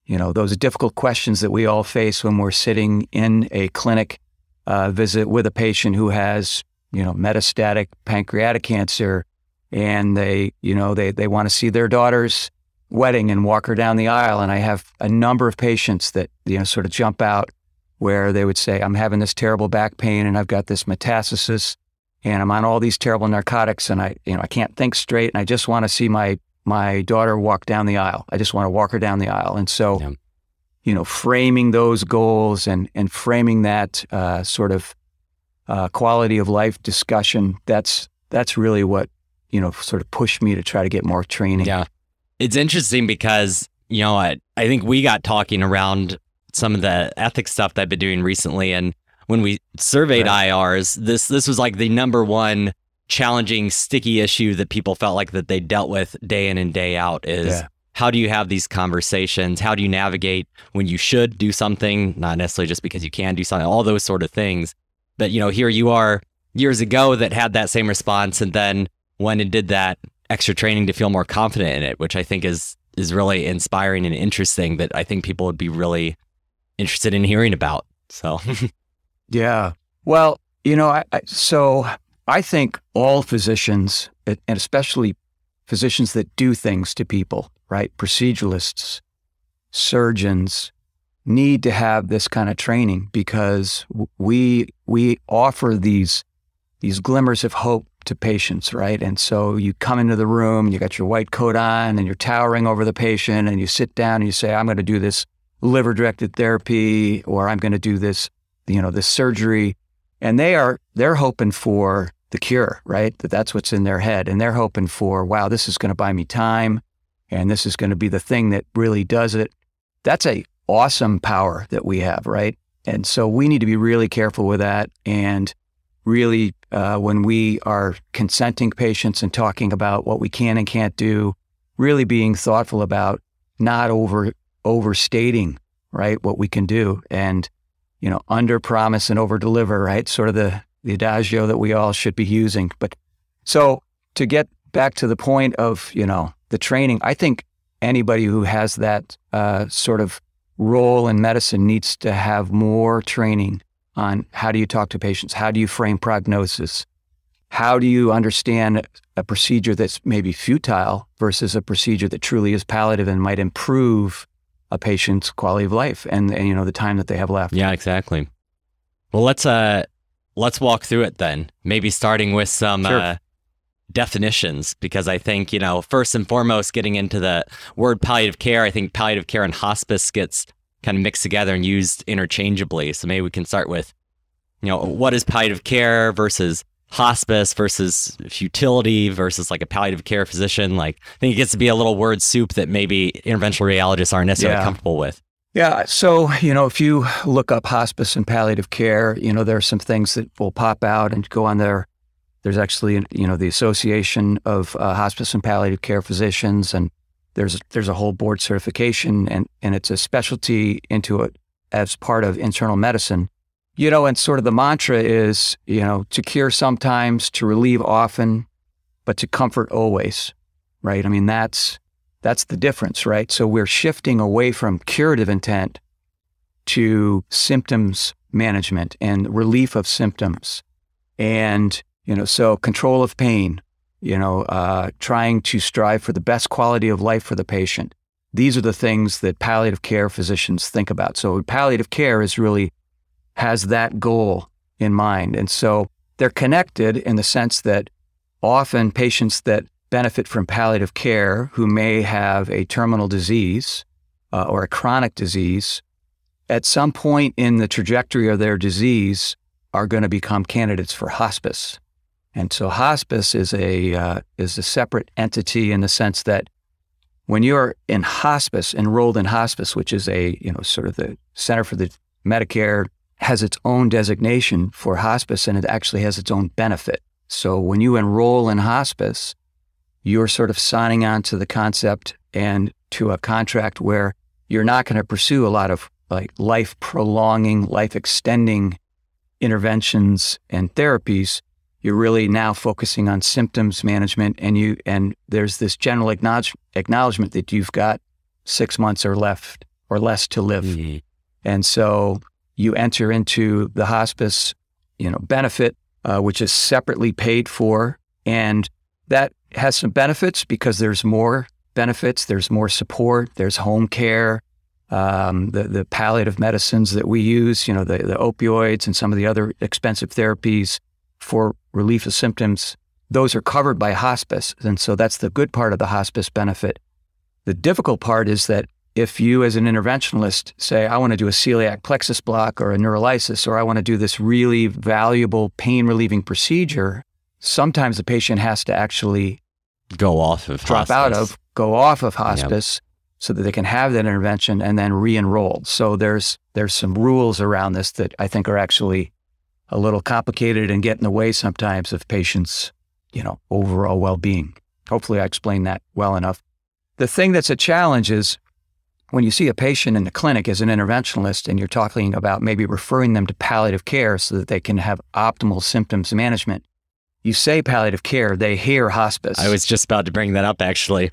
You 0.07 0.19
know, 0.19 0.33
those 0.33 0.57
difficult 0.57 0.95
questions 0.97 1.41
that 1.41 1.51
we 1.51 1.67
all 1.67 1.85
face 1.85 2.25
when 2.25 2.39
we're 2.39 2.51
sitting 2.51 3.09
in 3.13 3.49
a 3.53 3.69
clinic 3.69 4.19
uh, 4.67 4.91
visit 4.91 5.29
with 5.29 5.47
a 5.47 5.51
patient 5.51 5.95
who 5.97 6.09
has, 6.09 6.65
you 6.93 7.05
know, 7.05 7.13
metastatic 7.13 7.89
pancreatic 8.05 8.63
cancer 8.63 9.25
and 9.73 10.17
they, 10.17 10.53
you 10.63 10.75
know, 10.75 10.95
they, 10.95 11.13
they 11.13 11.29
want 11.29 11.49
to 11.49 11.55
see 11.55 11.71
their 11.71 11.87
daughter's 11.87 12.51
wedding 12.91 13.31
and 13.31 13.45
walk 13.45 13.67
her 13.67 13.77
down 13.77 13.97
the 13.97 14.09
aisle. 14.09 14.41
And 14.41 14.51
I 14.51 14.57
have 14.57 14.93
a 14.99 15.09
number 15.09 15.47
of 15.47 15.57
patients 15.57 16.11
that, 16.13 16.29
you 16.45 16.59
know, 16.59 16.65
sort 16.65 16.87
of 16.87 16.93
jump 16.93 17.23
out 17.23 17.51
where 17.99 18.33
they 18.33 18.45
would 18.45 18.59
say, 18.59 18.81
I'm 18.81 18.95
having 18.95 19.21
this 19.21 19.35
terrible 19.35 19.69
back 19.69 19.97
pain 19.97 20.27
and 20.27 20.37
I've 20.37 20.47
got 20.47 20.67
this 20.67 20.85
metastasis 20.85 21.77
and 22.25 22.43
I'm 22.43 22.51
on 22.51 22.65
all 22.65 22.81
these 22.81 22.99
terrible 22.99 23.29
narcotics 23.29 23.91
and 23.91 24.01
I, 24.03 24.17
you 24.25 24.35
know, 24.35 24.41
I 24.43 24.47
can't 24.47 24.77
think 24.77 24.95
straight 24.95 25.31
and 25.33 25.41
I 25.41 25.45
just 25.45 25.69
want 25.69 25.85
to 25.85 25.89
see 25.89 26.09
my 26.09 26.39
my 26.65 27.03
daughter 27.03 27.39
walk 27.39 27.67
down 27.67 27.87
the 27.87 27.97
aisle. 27.97 28.25
I 28.29 28.37
just 28.37 28.55
want 28.55 28.67
to 28.67 28.71
walk 28.71 28.93
her 28.93 28.99
down 28.99 29.19
the 29.19 29.29
aisle. 29.29 29.57
And 29.57 29.69
so, 29.69 30.01
yeah. 30.01 30.11
you 30.85 30.95
know, 30.95 31.05
framing 31.05 31.71
those 31.71 32.05
goals 32.05 32.67
and 32.67 32.89
and 32.95 33.11
framing 33.11 33.63
that 33.63 34.05
uh, 34.11 34.43
sort 34.43 34.73
of 34.73 34.95
uh, 35.69 35.89
quality 35.89 36.39
of 36.39 36.49
life 36.49 36.83
discussion, 36.83 37.57
that's 37.67 38.09
that's 38.31 38.57
really 38.57 38.85
what 38.85 39.09
you 39.51 39.61
know 39.61 39.71
sort 39.71 40.03
of 40.03 40.11
pushed 40.11 40.43
me 40.43 40.55
to 40.55 40.63
try 40.63 40.83
to 40.83 40.89
get 40.89 41.05
more 41.05 41.25
training. 41.25 41.67
Yeah, 41.67 41.85
it's 42.39 42.57
interesting 42.57 43.07
because 43.07 43.69
you 43.89 44.03
know 44.03 44.17
I 44.17 44.39
I 44.57 44.67
think 44.67 44.83
we 44.83 45.03
got 45.03 45.23
talking 45.23 45.63
around 45.63 46.19
some 46.53 46.75
of 46.75 46.81
the 46.81 47.13
ethics 47.17 47.53
stuff 47.53 47.75
that 47.75 47.83
I've 47.83 47.89
been 47.89 47.99
doing 47.99 48.23
recently, 48.23 48.73
and 48.73 48.95
when 49.31 49.43
we 49.43 49.59
surveyed 49.79 50.27
right. 50.27 50.51
IRs, 50.51 50.97
this 50.97 51.29
this 51.29 51.47
was 51.47 51.59
like 51.59 51.77
the 51.77 51.89
number 51.89 52.25
one 52.25 52.75
challenging, 53.07 53.71
sticky 53.71 54.21
issue 54.21 54.55
that 54.57 54.69
people 54.71 54.97
felt 54.97 55.15
like 55.15 55.31
that 55.31 55.47
they 55.47 55.61
dealt 55.61 55.89
with 55.89 56.17
day 56.27 56.49
in 56.49 56.59
and 56.59 56.75
day 56.75 56.97
out 56.97 57.27
is 57.27 57.61
yeah. 57.61 57.69
how 57.93 58.11
do 58.11 58.19
you 58.19 58.29
have 58.29 58.49
these 58.49 58.67
conversations? 58.67 59.61
How 59.61 59.77
do 59.77 59.83
you 59.85 59.89
navigate 59.89 60.49
when 60.73 60.89
you 60.89 60.99
should 60.99 61.39
do 61.39 61.53
something, 61.53 62.15
not 62.17 62.39
necessarily 62.39 62.69
just 62.69 62.83
because 62.83 63.05
you 63.05 63.11
can 63.11 63.37
do 63.37 63.45
something, 63.45 63.67
all 63.67 63.85
those 63.85 64.03
sort 64.03 64.25
of 64.25 64.33
things. 64.33 64.75
But 65.17 65.31
you 65.31 65.39
know, 65.39 65.49
here 65.49 65.69
you 65.69 65.91
are 65.91 66.23
years 66.55 66.81
ago 66.81 67.15
that 67.15 67.33
had 67.33 67.53
that 67.53 67.71
same 67.71 67.89
response 67.89 68.41
and 68.41 68.53
then 68.53 68.89
went 69.21 69.41
and 69.41 69.51
did 69.51 69.69
that 69.69 69.99
extra 70.29 70.55
training 70.55 70.89
to 70.89 70.93
feel 70.93 71.11
more 71.11 71.25
confident 71.25 71.77
in 71.77 71.83
it, 71.85 72.01
which 72.01 72.17
I 72.17 72.25
think 72.25 72.45
is 72.45 72.77
is 72.97 73.15
really 73.15 73.47
inspiring 73.47 74.07
and 74.07 74.15
interesting 74.15 74.79
that 74.79 74.91
I 74.93 75.05
think 75.05 75.25
people 75.25 75.47
would 75.47 75.57
be 75.57 75.69
really 75.69 76.17
interested 76.79 77.15
in 77.15 77.23
hearing 77.23 77.53
about. 77.53 77.87
So 78.09 78.41
Yeah. 79.31 79.73
Well, 80.05 80.39
you 80.65 80.77
know, 80.77 80.89
I, 80.89 81.05
I, 81.13 81.21
so 81.25 81.87
I 82.27 82.43
think 82.43 82.79
all 82.95 83.23
physicians, 83.23 84.11
and 84.27 84.39
especially 84.49 85.17
physicians 85.67 86.13
that 86.13 86.35
do 86.37 86.53
things 86.53 86.95
to 86.95 87.05
people, 87.05 87.51
right? 87.69 87.97
Proceduralists, 87.97 89.01
surgeons, 89.71 90.73
need 91.25 91.63
to 91.63 91.71
have 91.71 92.09
this 92.09 92.27
kind 92.29 92.51
of 92.51 92.57
training 92.57 93.09
because 93.13 93.87
we 94.19 94.69
we 94.87 95.19
offer 95.29 95.77
these 95.79 96.25
these 96.81 96.99
glimmers 96.99 97.45
of 97.45 97.53
hope 97.53 97.87
to 98.07 98.15
patients, 98.15 98.73
right? 98.73 99.03
And 99.03 99.19
so 99.19 99.57
you 99.57 99.75
come 99.75 99.99
into 99.99 100.17
the 100.17 100.27
room, 100.27 100.69
you 100.69 100.79
got 100.79 100.99
your 100.99 101.07
white 101.07 101.31
coat 101.31 101.55
on, 101.55 101.99
and 101.99 102.07
you're 102.07 102.15
towering 102.15 102.67
over 102.67 102.85
the 102.85 102.95
patient, 102.95 103.49
and 103.49 103.61
you 103.61 103.67
sit 103.67 103.95
down 103.95 104.17
and 104.17 104.25
you 104.25 104.33
say, 104.33 104.55
"I'm 104.55 104.67
going 104.67 104.79
to 104.79 104.83
do 104.83 104.99
this 104.99 105.27
liver 105.61 105.95
directed 105.95 106.35
therapy," 106.35 107.23
or 107.25 107.49
"I'm 107.49 107.59
going 107.59 107.73
to 107.73 107.79
do 107.79 107.99
this 107.99 108.31
you 108.67 108.81
know, 108.81 108.91
this 108.91 109.07
surgery, 109.07 109.77
and 110.21 110.39
they 110.39 110.55
are 110.55 110.81
they're 110.95 111.17
hoping 111.17 111.51
for 111.51 112.13
the 112.31 112.39
cure, 112.39 112.81
right? 112.85 113.17
That 113.19 113.31
that's 113.31 113.55
what's 113.55 113.73
in 113.73 113.85
their 113.85 114.01
head, 114.01 114.29
and 114.29 114.41
they're 114.41 114.53
hoping 114.53 114.87
for, 114.87 115.25
wow, 115.25 115.49
this 115.49 115.69
is 115.69 115.79
going 115.79 115.91
to 115.91 115.95
buy 115.95 116.13
me 116.13 116.25
time, 116.25 116.81
and 117.31 117.51
this 117.51 117.67
is 117.67 117.77
going 117.77 117.91
to 117.91 117.97
be 117.97 118.09
the 118.09 118.21
thing 118.21 118.51
that 118.51 118.65
really 118.75 119.05
does 119.05 119.35
it. 119.35 119.53
That's 120.03 120.27
a 120.27 120.45
awesome 120.67 121.19
power 121.19 121.67
that 121.71 121.85
we 121.85 122.01
have, 122.01 122.27
right? 122.27 122.57
And 122.87 123.07
so 123.07 123.27
we 123.29 123.49
need 123.49 123.61
to 123.61 123.67
be 123.67 123.77
really 123.77 124.09
careful 124.09 124.47
with 124.47 124.61
that, 124.61 124.91
and 125.05 125.53
really, 126.05 126.55
uh, 126.73 126.97
when 126.97 127.23
we 127.23 127.61
are 127.61 127.97
consenting 128.13 128.71
patients 128.71 129.23
and 129.23 129.33
talking 129.33 129.73
about 129.73 130.07
what 130.07 130.21
we 130.21 130.29
can 130.29 130.57
and 130.57 130.67
can't 130.67 130.97
do, 130.97 131.35
really 131.77 132.05
being 132.05 132.35
thoughtful 132.35 132.83
about 132.83 133.21
not 133.59 133.91
over 133.91 134.33
overstating, 134.65 135.59
right, 135.93 136.23
what 136.23 136.39
we 136.39 136.49
can 136.49 136.67
do, 136.67 137.03
and 137.11 137.49
you 138.01 138.11
know, 138.11 138.21
under 138.29 138.59
promise 138.59 139.11
and 139.11 139.19
over 139.19 139.39
deliver, 139.39 139.83
right? 139.83 140.09
Sort 140.09 140.29
of 140.29 140.35
the, 140.35 140.63
the 140.85 140.95
adagio 140.95 141.47
that 141.47 141.59
we 141.59 141.73
all 141.73 141.93
should 141.93 142.17
be 142.17 142.25
using. 142.25 142.71
But 142.79 142.95
so 143.45 143.83
to 144.15 144.27
get 144.27 144.49
back 144.73 144.95
to 144.97 145.07
the 145.07 145.17
point 145.17 145.55
of, 145.57 145.91
you 145.95 146.07
know, 146.07 146.33
the 146.49 146.59
training, 146.59 147.01
I 147.03 147.15
think 147.15 147.45
anybody 147.83 148.25
who 148.25 148.43
has 148.43 148.77
that 148.77 149.17
uh, 149.33 149.69
sort 149.69 150.01
of 150.01 150.21
role 150.59 151.09
in 151.09 151.21
medicine 151.21 151.67
needs 151.67 151.97
to 151.99 152.13
have 152.13 152.53
more 152.53 153.03
training 153.03 153.63
on 153.97 154.27
how 154.33 154.53
do 154.53 154.59
you 154.59 154.67
talk 154.67 154.89
to 154.91 154.99
patients? 154.99 155.33
How 155.33 155.51
do 155.51 155.61
you 155.61 155.67
frame 155.67 155.99
prognosis? 155.99 156.87
How 157.49 157.79
do 157.79 157.87
you 157.87 158.13
understand 158.13 158.87
a 159.17 159.25
procedure 159.25 159.75
that's 159.75 160.01
maybe 160.05 160.33
futile 160.33 161.09
versus 161.19 161.57
a 161.57 161.63
procedure 161.63 162.09
that 162.09 162.23
truly 162.23 162.53
is 162.53 162.63
palliative 162.63 163.09
and 163.09 163.21
might 163.21 163.39
improve 163.39 164.27
a 164.71 164.79
patient's 164.79 165.31
quality 165.31 165.65
of 165.65 165.73
life 165.73 166.07
and, 166.11 166.33
and 166.33 166.47
you 166.47 166.55
know 166.55 166.65
the 166.65 166.73
time 166.73 166.97
that 166.97 167.07
they 167.07 167.17
have 167.17 167.31
left. 167.31 167.55
Yeah, 167.55 167.73
exactly. 167.73 168.29
Well, 169.13 169.23
let's 169.23 169.45
uh 169.45 169.85
let's 170.37 170.61
walk 170.61 170.85
through 170.85 171.03
it 171.03 171.19
then. 171.19 171.51
Maybe 171.65 171.91
starting 171.91 172.33
with 172.33 172.49
some 172.49 172.85
sure. 172.85 172.99
uh, 172.99 173.17
definitions 173.93 174.75
because 174.75 175.09
I 175.09 175.19
think, 175.19 175.53
you 175.53 175.59
know, 175.59 175.83
first 175.83 176.15
and 176.15 176.29
foremost 176.29 176.73
getting 176.73 176.95
into 176.95 177.19
the 177.19 177.45
word 177.75 178.01
palliative 178.01 178.39
care, 178.39 178.63
I 178.63 178.71
think 178.71 178.93
palliative 178.93 179.27
care 179.27 179.43
and 179.43 179.53
hospice 179.53 180.11
gets 180.11 180.47
kind 180.83 180.97
of 180.97 181.03
mixed 181.03 181.23
together 181.23 181.55
and 181.55 181.67
used 181.67 182.05
interchangeably. 182.07 182.93
So 182.93 183.09
maybe 183.09 183.23
we 183.23 183.31
can 183.31 183.45
start 183.45 183.69
with 183.69 183.93
you 184.63 184.69
know, 184.69 184.79
what 184.79 185.15
is 185.15 185.25
palliative 185.25 185.65
care 185.65 186.13
versus 186.13 186.65
hospice 186.91 187.55
versus 187.55 188.17
futility 188.29 189.09
versus 189.09 189.51
like 189.51 189.63
a 189.63 189.67
palliative 189.67 190.05
care 190.05 190.27
physician. 190.27 190.77
Like 190.77 190.99
I 191.01 191.19
think 191.19 191.35
it 191.35 191.37
gets 191.37 191.53
to 191.53 191.59
be 191.59 191.69
a 191.69 191.75
little 191.75 191.97
word 191.97 192.23
soup 192.23 192.55
that 192.55 192.69
maybe 192.69 193.13
interventional 193.25 193.67
radiologists 193.67 194.13
aren't 194.13 194.27
necessarily 194.27 194.59
yeah. 194.59 194.65
comfortable 194.65 194.97
with. 194.97 195.23
Yeah. 195.55 195.85
So, 195.85 196.33
you 196.35 196.55
know, 196.55 196.67
if 196.67 196.81
you 196.81 197.07
look 197.27 197.51
up 197.51 197.67
hospice 197.67 198.15
and 198.15 198.27
palliative 198.27 198.71
care, 198.71 199.17
you 199.21 199.33
know, 199.33 199.43
there 199.43 199.57
are 199.57 199.63
some 199.63 199.81
things 199.81 200.15
that 200.15 200.31
will 200.39 200.53
pop 200.53 200.85
out 200.85 201.13
and 201.13 201.29
go 201.29 201.45
on 201.45 201.59
there. 201.59 201.89
There's 202.43 202.59
actually, 202.59 203.05
you 203.11 203.27
know, 203.27 203.37
the 203.37 203.49
Association 203.49 204.39
of 204.45 204.77
uh, 204.77 204.95
Hospice 204.95 205.35
and 205.35 205.43
Palliative 205.43 205.83
Care 205.83 206.03
Physicians, 206.03 206.73
and 206.73 206.91
there's 207.35 207.59
there's 207.71 207.89
a 207.89 207.95
whole 207.95 208.13
board 208.13 208.41
certification, 208.41 209.29
and 209.29 209.47
and 209.61 209.75
it's 209.75 209.91
a 209.91 209.97
specialty 209.97 210.81
into 210.89 211.21
it 211.21 211.37
as 211.73 211.97
part 211.97 212.25
of 212.25 212.39
internal 212.39 212.77
medicine. 212.77 213.29
You 213.81 213.91
know, 213.91 214.05
and 214.05 214.19
sort 214.19 214.39
of 214.39 214.45
the 214.45 214.53
mantra 214.53 214.99
is, 214.99 215.57
you 215.67 215.81
know, 215.81 216.05
to 216.11 216.21
cure 216.21 216.51
sometimes, 216.51 217.31
to 217.31 217.47
relieve 217.47 217.81
often, 217.81 218.47
but 219.07 219.17
to 219.17 219.27
comfort 219.27 219.73
always, 219.73 220.35
right? 220.83 221.07
I 221.07 221.09
mean, 221.09 221.25
that's 221.25 221.79
that's 222.21 222.45
the 222.45 222.59
difference, 222.59 223.07
right? 223.07 223.33
So 223.33 223.47
we're 223.47 223.65
shifting 223.65 224.21
away 224.21 224.53
from 224.53 224.81
curative 224.81 225.31
intent 225.31 225.81
to 226.67 227.25
symptoms 227.31 228.13
management 228.33 228.99
and 229.01 229.35
relief 229.35 229.75
of 229.75 229.87
symptoms, 229.87 230.63
and 231.19 231.83
you 232.05 232.15
know, 232.15 232.27
so 232.27 232.59
control 232.59 233.03
of 233.03 233.17
pain, 233.17 233.63
you 234.03 234.19
know, 234.19 234.43
uh, 234.43 234.91
trying 234.99 235.41
to 235.41 235.59
strive 235.59 236.03
for 236.03 236.13
the 236.13 236.21
best 236.21 236.51
quality 236.51 236.91
of 236.91 237.01
life 237.01 237.23
for 237.23 237.35
the 237.35 237.47
patient. 237.47 237.95
These 238.35 238.59
are 238.59 238.61
the 238.61 238.75
things 238.75 239.21
that 239.21 239.39
palliative 239.39 239.81
care 239.81 240.11
physicians 240.11 240.69
think 240.69 240.91
about. 240.91 241.17
So 241.17 241.41
palliative 241.41 241.89
care 241.89 242.21
is 242.21 242.39
really 242.39 242.75
has 243.41 243.69
that 243.69 243.99
goal 243.99 244.49
in 244.79 244.93
mind. 244.93 245.35
And 245.35 245.49
so 245.49 245.87
they're 246.19 246.29
connected 246.29 246.99
in 246.99 247.17
the 247.17 247.23
sense 247.23 247.63
that 247.63 247.89
often 248.43 248.93
patients 248.93 249.41
that 249.43 249.65
benefit 249.89 250.29
from 250.29 250.47
palliative 250.47 250.93
care 250.93 251.47
who 251.55 251.67
may 251.67 252.03
have 252.03 252.51
a 252.51 252.67
terminal 252.67 253.09
disease 253.09 253.87
uh, 254.31 254.45
or 254.45 254.63
a 254.63 254.69
chronic 254.69 255.15
disease, 255.15 255.81
at 256.51 256.67
some 256.67 256.93
point 256.93 257.33
in 257.39 257.57
the 257.57 257.67
trajectory 257.67 258.29
of 258.29 258.39
their 258.39 258.59
disease, 258.59 259.37
are 259.73 259.87
going 259.87 260.03
to 260.03 260.09
become 260.09 260.45
candidates 260.45 260.93
for 260.93 261.09
hospice. 261.09 261.81
And 262.35 262.53
so 262.53 262.69
hospice 262.69 263.35
is 263.35 263.55
a 263.55 263.95
uh, 263.95 264.21
is 264.37 264.59
a 264.59 264.63
separate 264.63 265.11
entity 265.17 265.73
in 265.73 265.81
the 265.81 265.89
sense 265.89 266.23
that 266.25 266.49
when 267.27 267.43
you're 267.43 267.75
in 267.89 268.03
hospice, 268.03 268.75
enrolled 268.75 269.17
in 269.17 269.27
hospice, 269.27 269.75
which 269.75 269.93
is 269.93 270.09
a 270.09 270.39
you 270.41 270.53
know 270.53 270.61
sort 270.63 270.87
of 270.87 270.97
the 270.97 271.17
Center 271.35 271.65
for 271.65 271.77
the 271.77 271.91
Medicare 272.25 272.87
has 273.21 273.43
its 273.43 273.59
own 273.65 273.89
designation 273.89 274.71
for 274.71 274.97
hospice 274.97 275.47
and 275.47 275.59
it 275.59 275.65
actually 275.67 276.03
has 276.03 276.19
its 276.19 276.31
own 276.31 276.49
benefit. 276.49 277.03
So 277.29 277.61
when 277.61 277.81
you 277.81 277.97
enroll 277.97 278.49
in 278.49 278.59
hospice, 278.59 279.35
you're 280.03 280.29
sort 280.29 280.51
of 280.51 280.59
signing 280.59 281.05
on 281.05 281.23
to 281.23 281.37
the 281.37 281.47
concept 281.47 282.17
and 282.33 282.73
to 282.91 283.11
a 283.11 283.19
contract 283.19 283.81
where 283.81 284.15
you're 284.49 284.65
not 284.65 284.87
going 284.87 284.97
to 284.97 285.05
pursue 285.05 285.47
a 285.47 285.49
lot 285.49 285.71
of 285.71 285.91
like 286.09 286.33
life 286.39 286.79
prolonging, 286.81 287.67
life 287.67 287.95
extending 287.95 288.79
interventions 289.41 290.39
and 290.49 290.75
therapies, 290.75 291.41
you're 291.83 291.95
really 291.95 292.27
now 292.27 292.53
focusing 292.53 293.09
on 293.09 293.23
symptoms 293.23 293.85
management 293.85 294.37
and 294.39 294.59
you 294.59 294.77
and 294.85 295.15
there's 295.29 295.59
this 295.59 295.77
general 295.77 296.11
acknowledge, 296.11 296.53
acknowledgement 296.75 297.33
that 297.33 297.53
you've 297.53 297.73
got 297.73 298.01
six 298.45 298.79
months 298.79 299.07
or 299.07 299.15
left 299.15 299.65
or 299.89 299.99
less 299.99 300.27
to 300.29 300.43
live. 300.43 300.65
Mm-hmm. 300.65 300.99
And 301.45 301.65
so 301.65 302.21
you 302.61 302.75
enter 302.75 303.11
into 303.11 303.71
the 303.75 303.87
hospice, 303.87 304.55
you 304.99 305.11
know, 305.11 305.19
benefit, 305.19 305.77
uh, 306.05 306.19
which 306.21 306.43
is 306.43 306.53
separately 306.53 307.11
paid 307.11 307.49
for. 307.49 307.99
And 308.27 308.69
that 309.09 309.33
has 309.53 309.77
some 309.77 309.91
benefits 309.91 310.45
because 310.45 310.79
there's 310.79 311.03
more 311.03 311.47
benefits, 311.75 312.27
there's 312.27 312.51
more 312.51 312.69
support, 312.69 313.31
there's 313.37 313.57
home 313.57 313.89
care, 313.89 314.43
um, 314.91 315.51
the, 315.51 315.65
the 315.65 315.85
palliative 315.87 316.39
medicines 316.39 316.93
that 316.93 317.09
we 317.09 317.21
use, 317.21 317.67
you 317.67 317.73
know, 317.73 317.85
the, 317.85 317.99
the 317.99 318.17
opioids 318.17 318.87
and 318.87 318.95
some 318.95 319.13
of 319.13 319.17
the 319.17 319.27
other 319.27 319.53
expensive 319.61 320.11
therapies 320.11 320.81
for 321.21 321.55
relief 321.73 322.07
of 322.07 322.13
symptoms, 322.13 322.77
those 323.11 323.35
are 323.35 323.43
covered 323.43 323.79
by 323.79 323.93
hospice. 323.93 324.55
And 324.61 324.79
so 324.79 324.97
that's 324.97 325.19
the 325.19 325.31
good 325.31 325.53
part 325.53 325.73
of 325.73 325.79
the 325.79 325.87
hospice 325.87 326.29
benefit. 326.29 326.79
The 327.47 327.55
difficult 327.55 328.01
part 328.01 328.29
is 328.29 328.47
that 328.49 328.67
if 328.95 329.21
you, 329.21 329.45
as 329.45 329.57
an 329.57 329.65
interventionalist, 329.65 330.53
say, 330.57 330.87
I 330.87 330.97
want 330.99 331.13
to 331.13 331.17
do 331.17 331.29
a 331.29 331.31
celiac 331.31 331.83
plexus 331.83 332.21
block 332.21 332.61
or 332.61 332.73
a 332.73 332.79
neurolysis, 332.79 333.47
or 333.47 333.59
I 333.59 333.63
want 333.63 333.77
to 333.77 333.83
do 333.83 333.97
this 333.97 334.19
really 334.19 334.67
valuable 334.67 335.51
pain 335.57 335.87
relieving 335.87 336.23
procedure, 336.23 337.05
sometimes 337.39 337.97
the 337.97 338.05
patient 338.05 338.41
has 338.41 338.65
to 338.65 338.75
actually 338.75 339.41
Go 339.97 340.21
off 340.21 340.49
of 340.49 340.63
drop 340.65 340.89
hospice. 340.89 340.95
out 340.95 341.13
of, 341.13 341.39
go 341.55 341.75
off 341.75 342.03
of 342.03 342.15
hospice 342.15 342.81
so 343.19 343.33
that 343.33 343.43
they 343.43 343.53
can 343.53 343.65
have 343.65 343.93
that 343.93 344.07
intervention 344.07 344.63
and 344.63 344.79
then 344.79 344.93
re-enroll. 344.93 345.63
So 345.65 345.97
there's 345.97 346.39
there's 346.55 346.75
some 346.75 346.95
rules 346.95 347.41
around 347.41 347.73
this 347.73 347.93
that 347.93 348.15
I 348.19 348.29
think 348.29 348.49
are 348.49 348.59
actually 348.59 349.13
a 349.69 349.79
little 349.79 350.01
complicated 350.01 350.71
and 350.71 350.83
get 350.83 350.99
in 350.99 351.05
the 351.05 351.11
way 351.11 351.33
sometimes 351.33 351.93
of 351.93 352.07
patients, 352.09 352.73
you 353.13 353.23
know, 353.23 353.41
overall 353.51 354.01
well-being. 354.01 354.57
Hopefully 354.89 355.21
I 355.21 355.25
explained 355.25 355.67
that 355.67 355.83
well 355.95 356.17
enough. 356.17 356.43
The 356.97 357.07
thing 357.07 357.33
that's 357.33 357.51
a 357.51 357.57
challenge 357.57 358.11
is 358.11 358.39
when 359.11 359.25
you 359.25 359.31
see 359.31 359.49
a 359.49 359.55
patient 359.55 359.97
in 359.97 360.05
the 360.05 360.11
clinic 360.11 360.49
as 360.49 360.61
an 360.61 360.69
interventionalist 360.69 361.49
and 361.49 361.59
you're 361.59 361.69
talking 361.69 362.15
about 362.15 362.43
maybe 362.43 362.65
referring 362.67 363.13
them 363.13 363.27
to 363.27 363.35
palliative 363.35 363.85
care 363.85 364.19
so 364.19 364.37
that 364.39 364.49
they 364.49 364.61
can 364.61 364.79
have 364.79 365.01
optimal 365.15 365.63
symptoms 365.63 366.13
management, 366.13 366.65
you 367.23 367.33
say 367.33 367.61
palliative 367.63 368.03
care, 368.03 368.37
they 368.37 368.57
hear 368.57 368.89
hospice. 368.91 369.39
I 369.39 369.49
was 369.49 369.65
just 369.67 369.85
about 369.85 370.07
to 370.07 370.13
bring 370.13 370.33
that 370.35 370.45
up, 370.45 370.63
actually. 370.63 371.11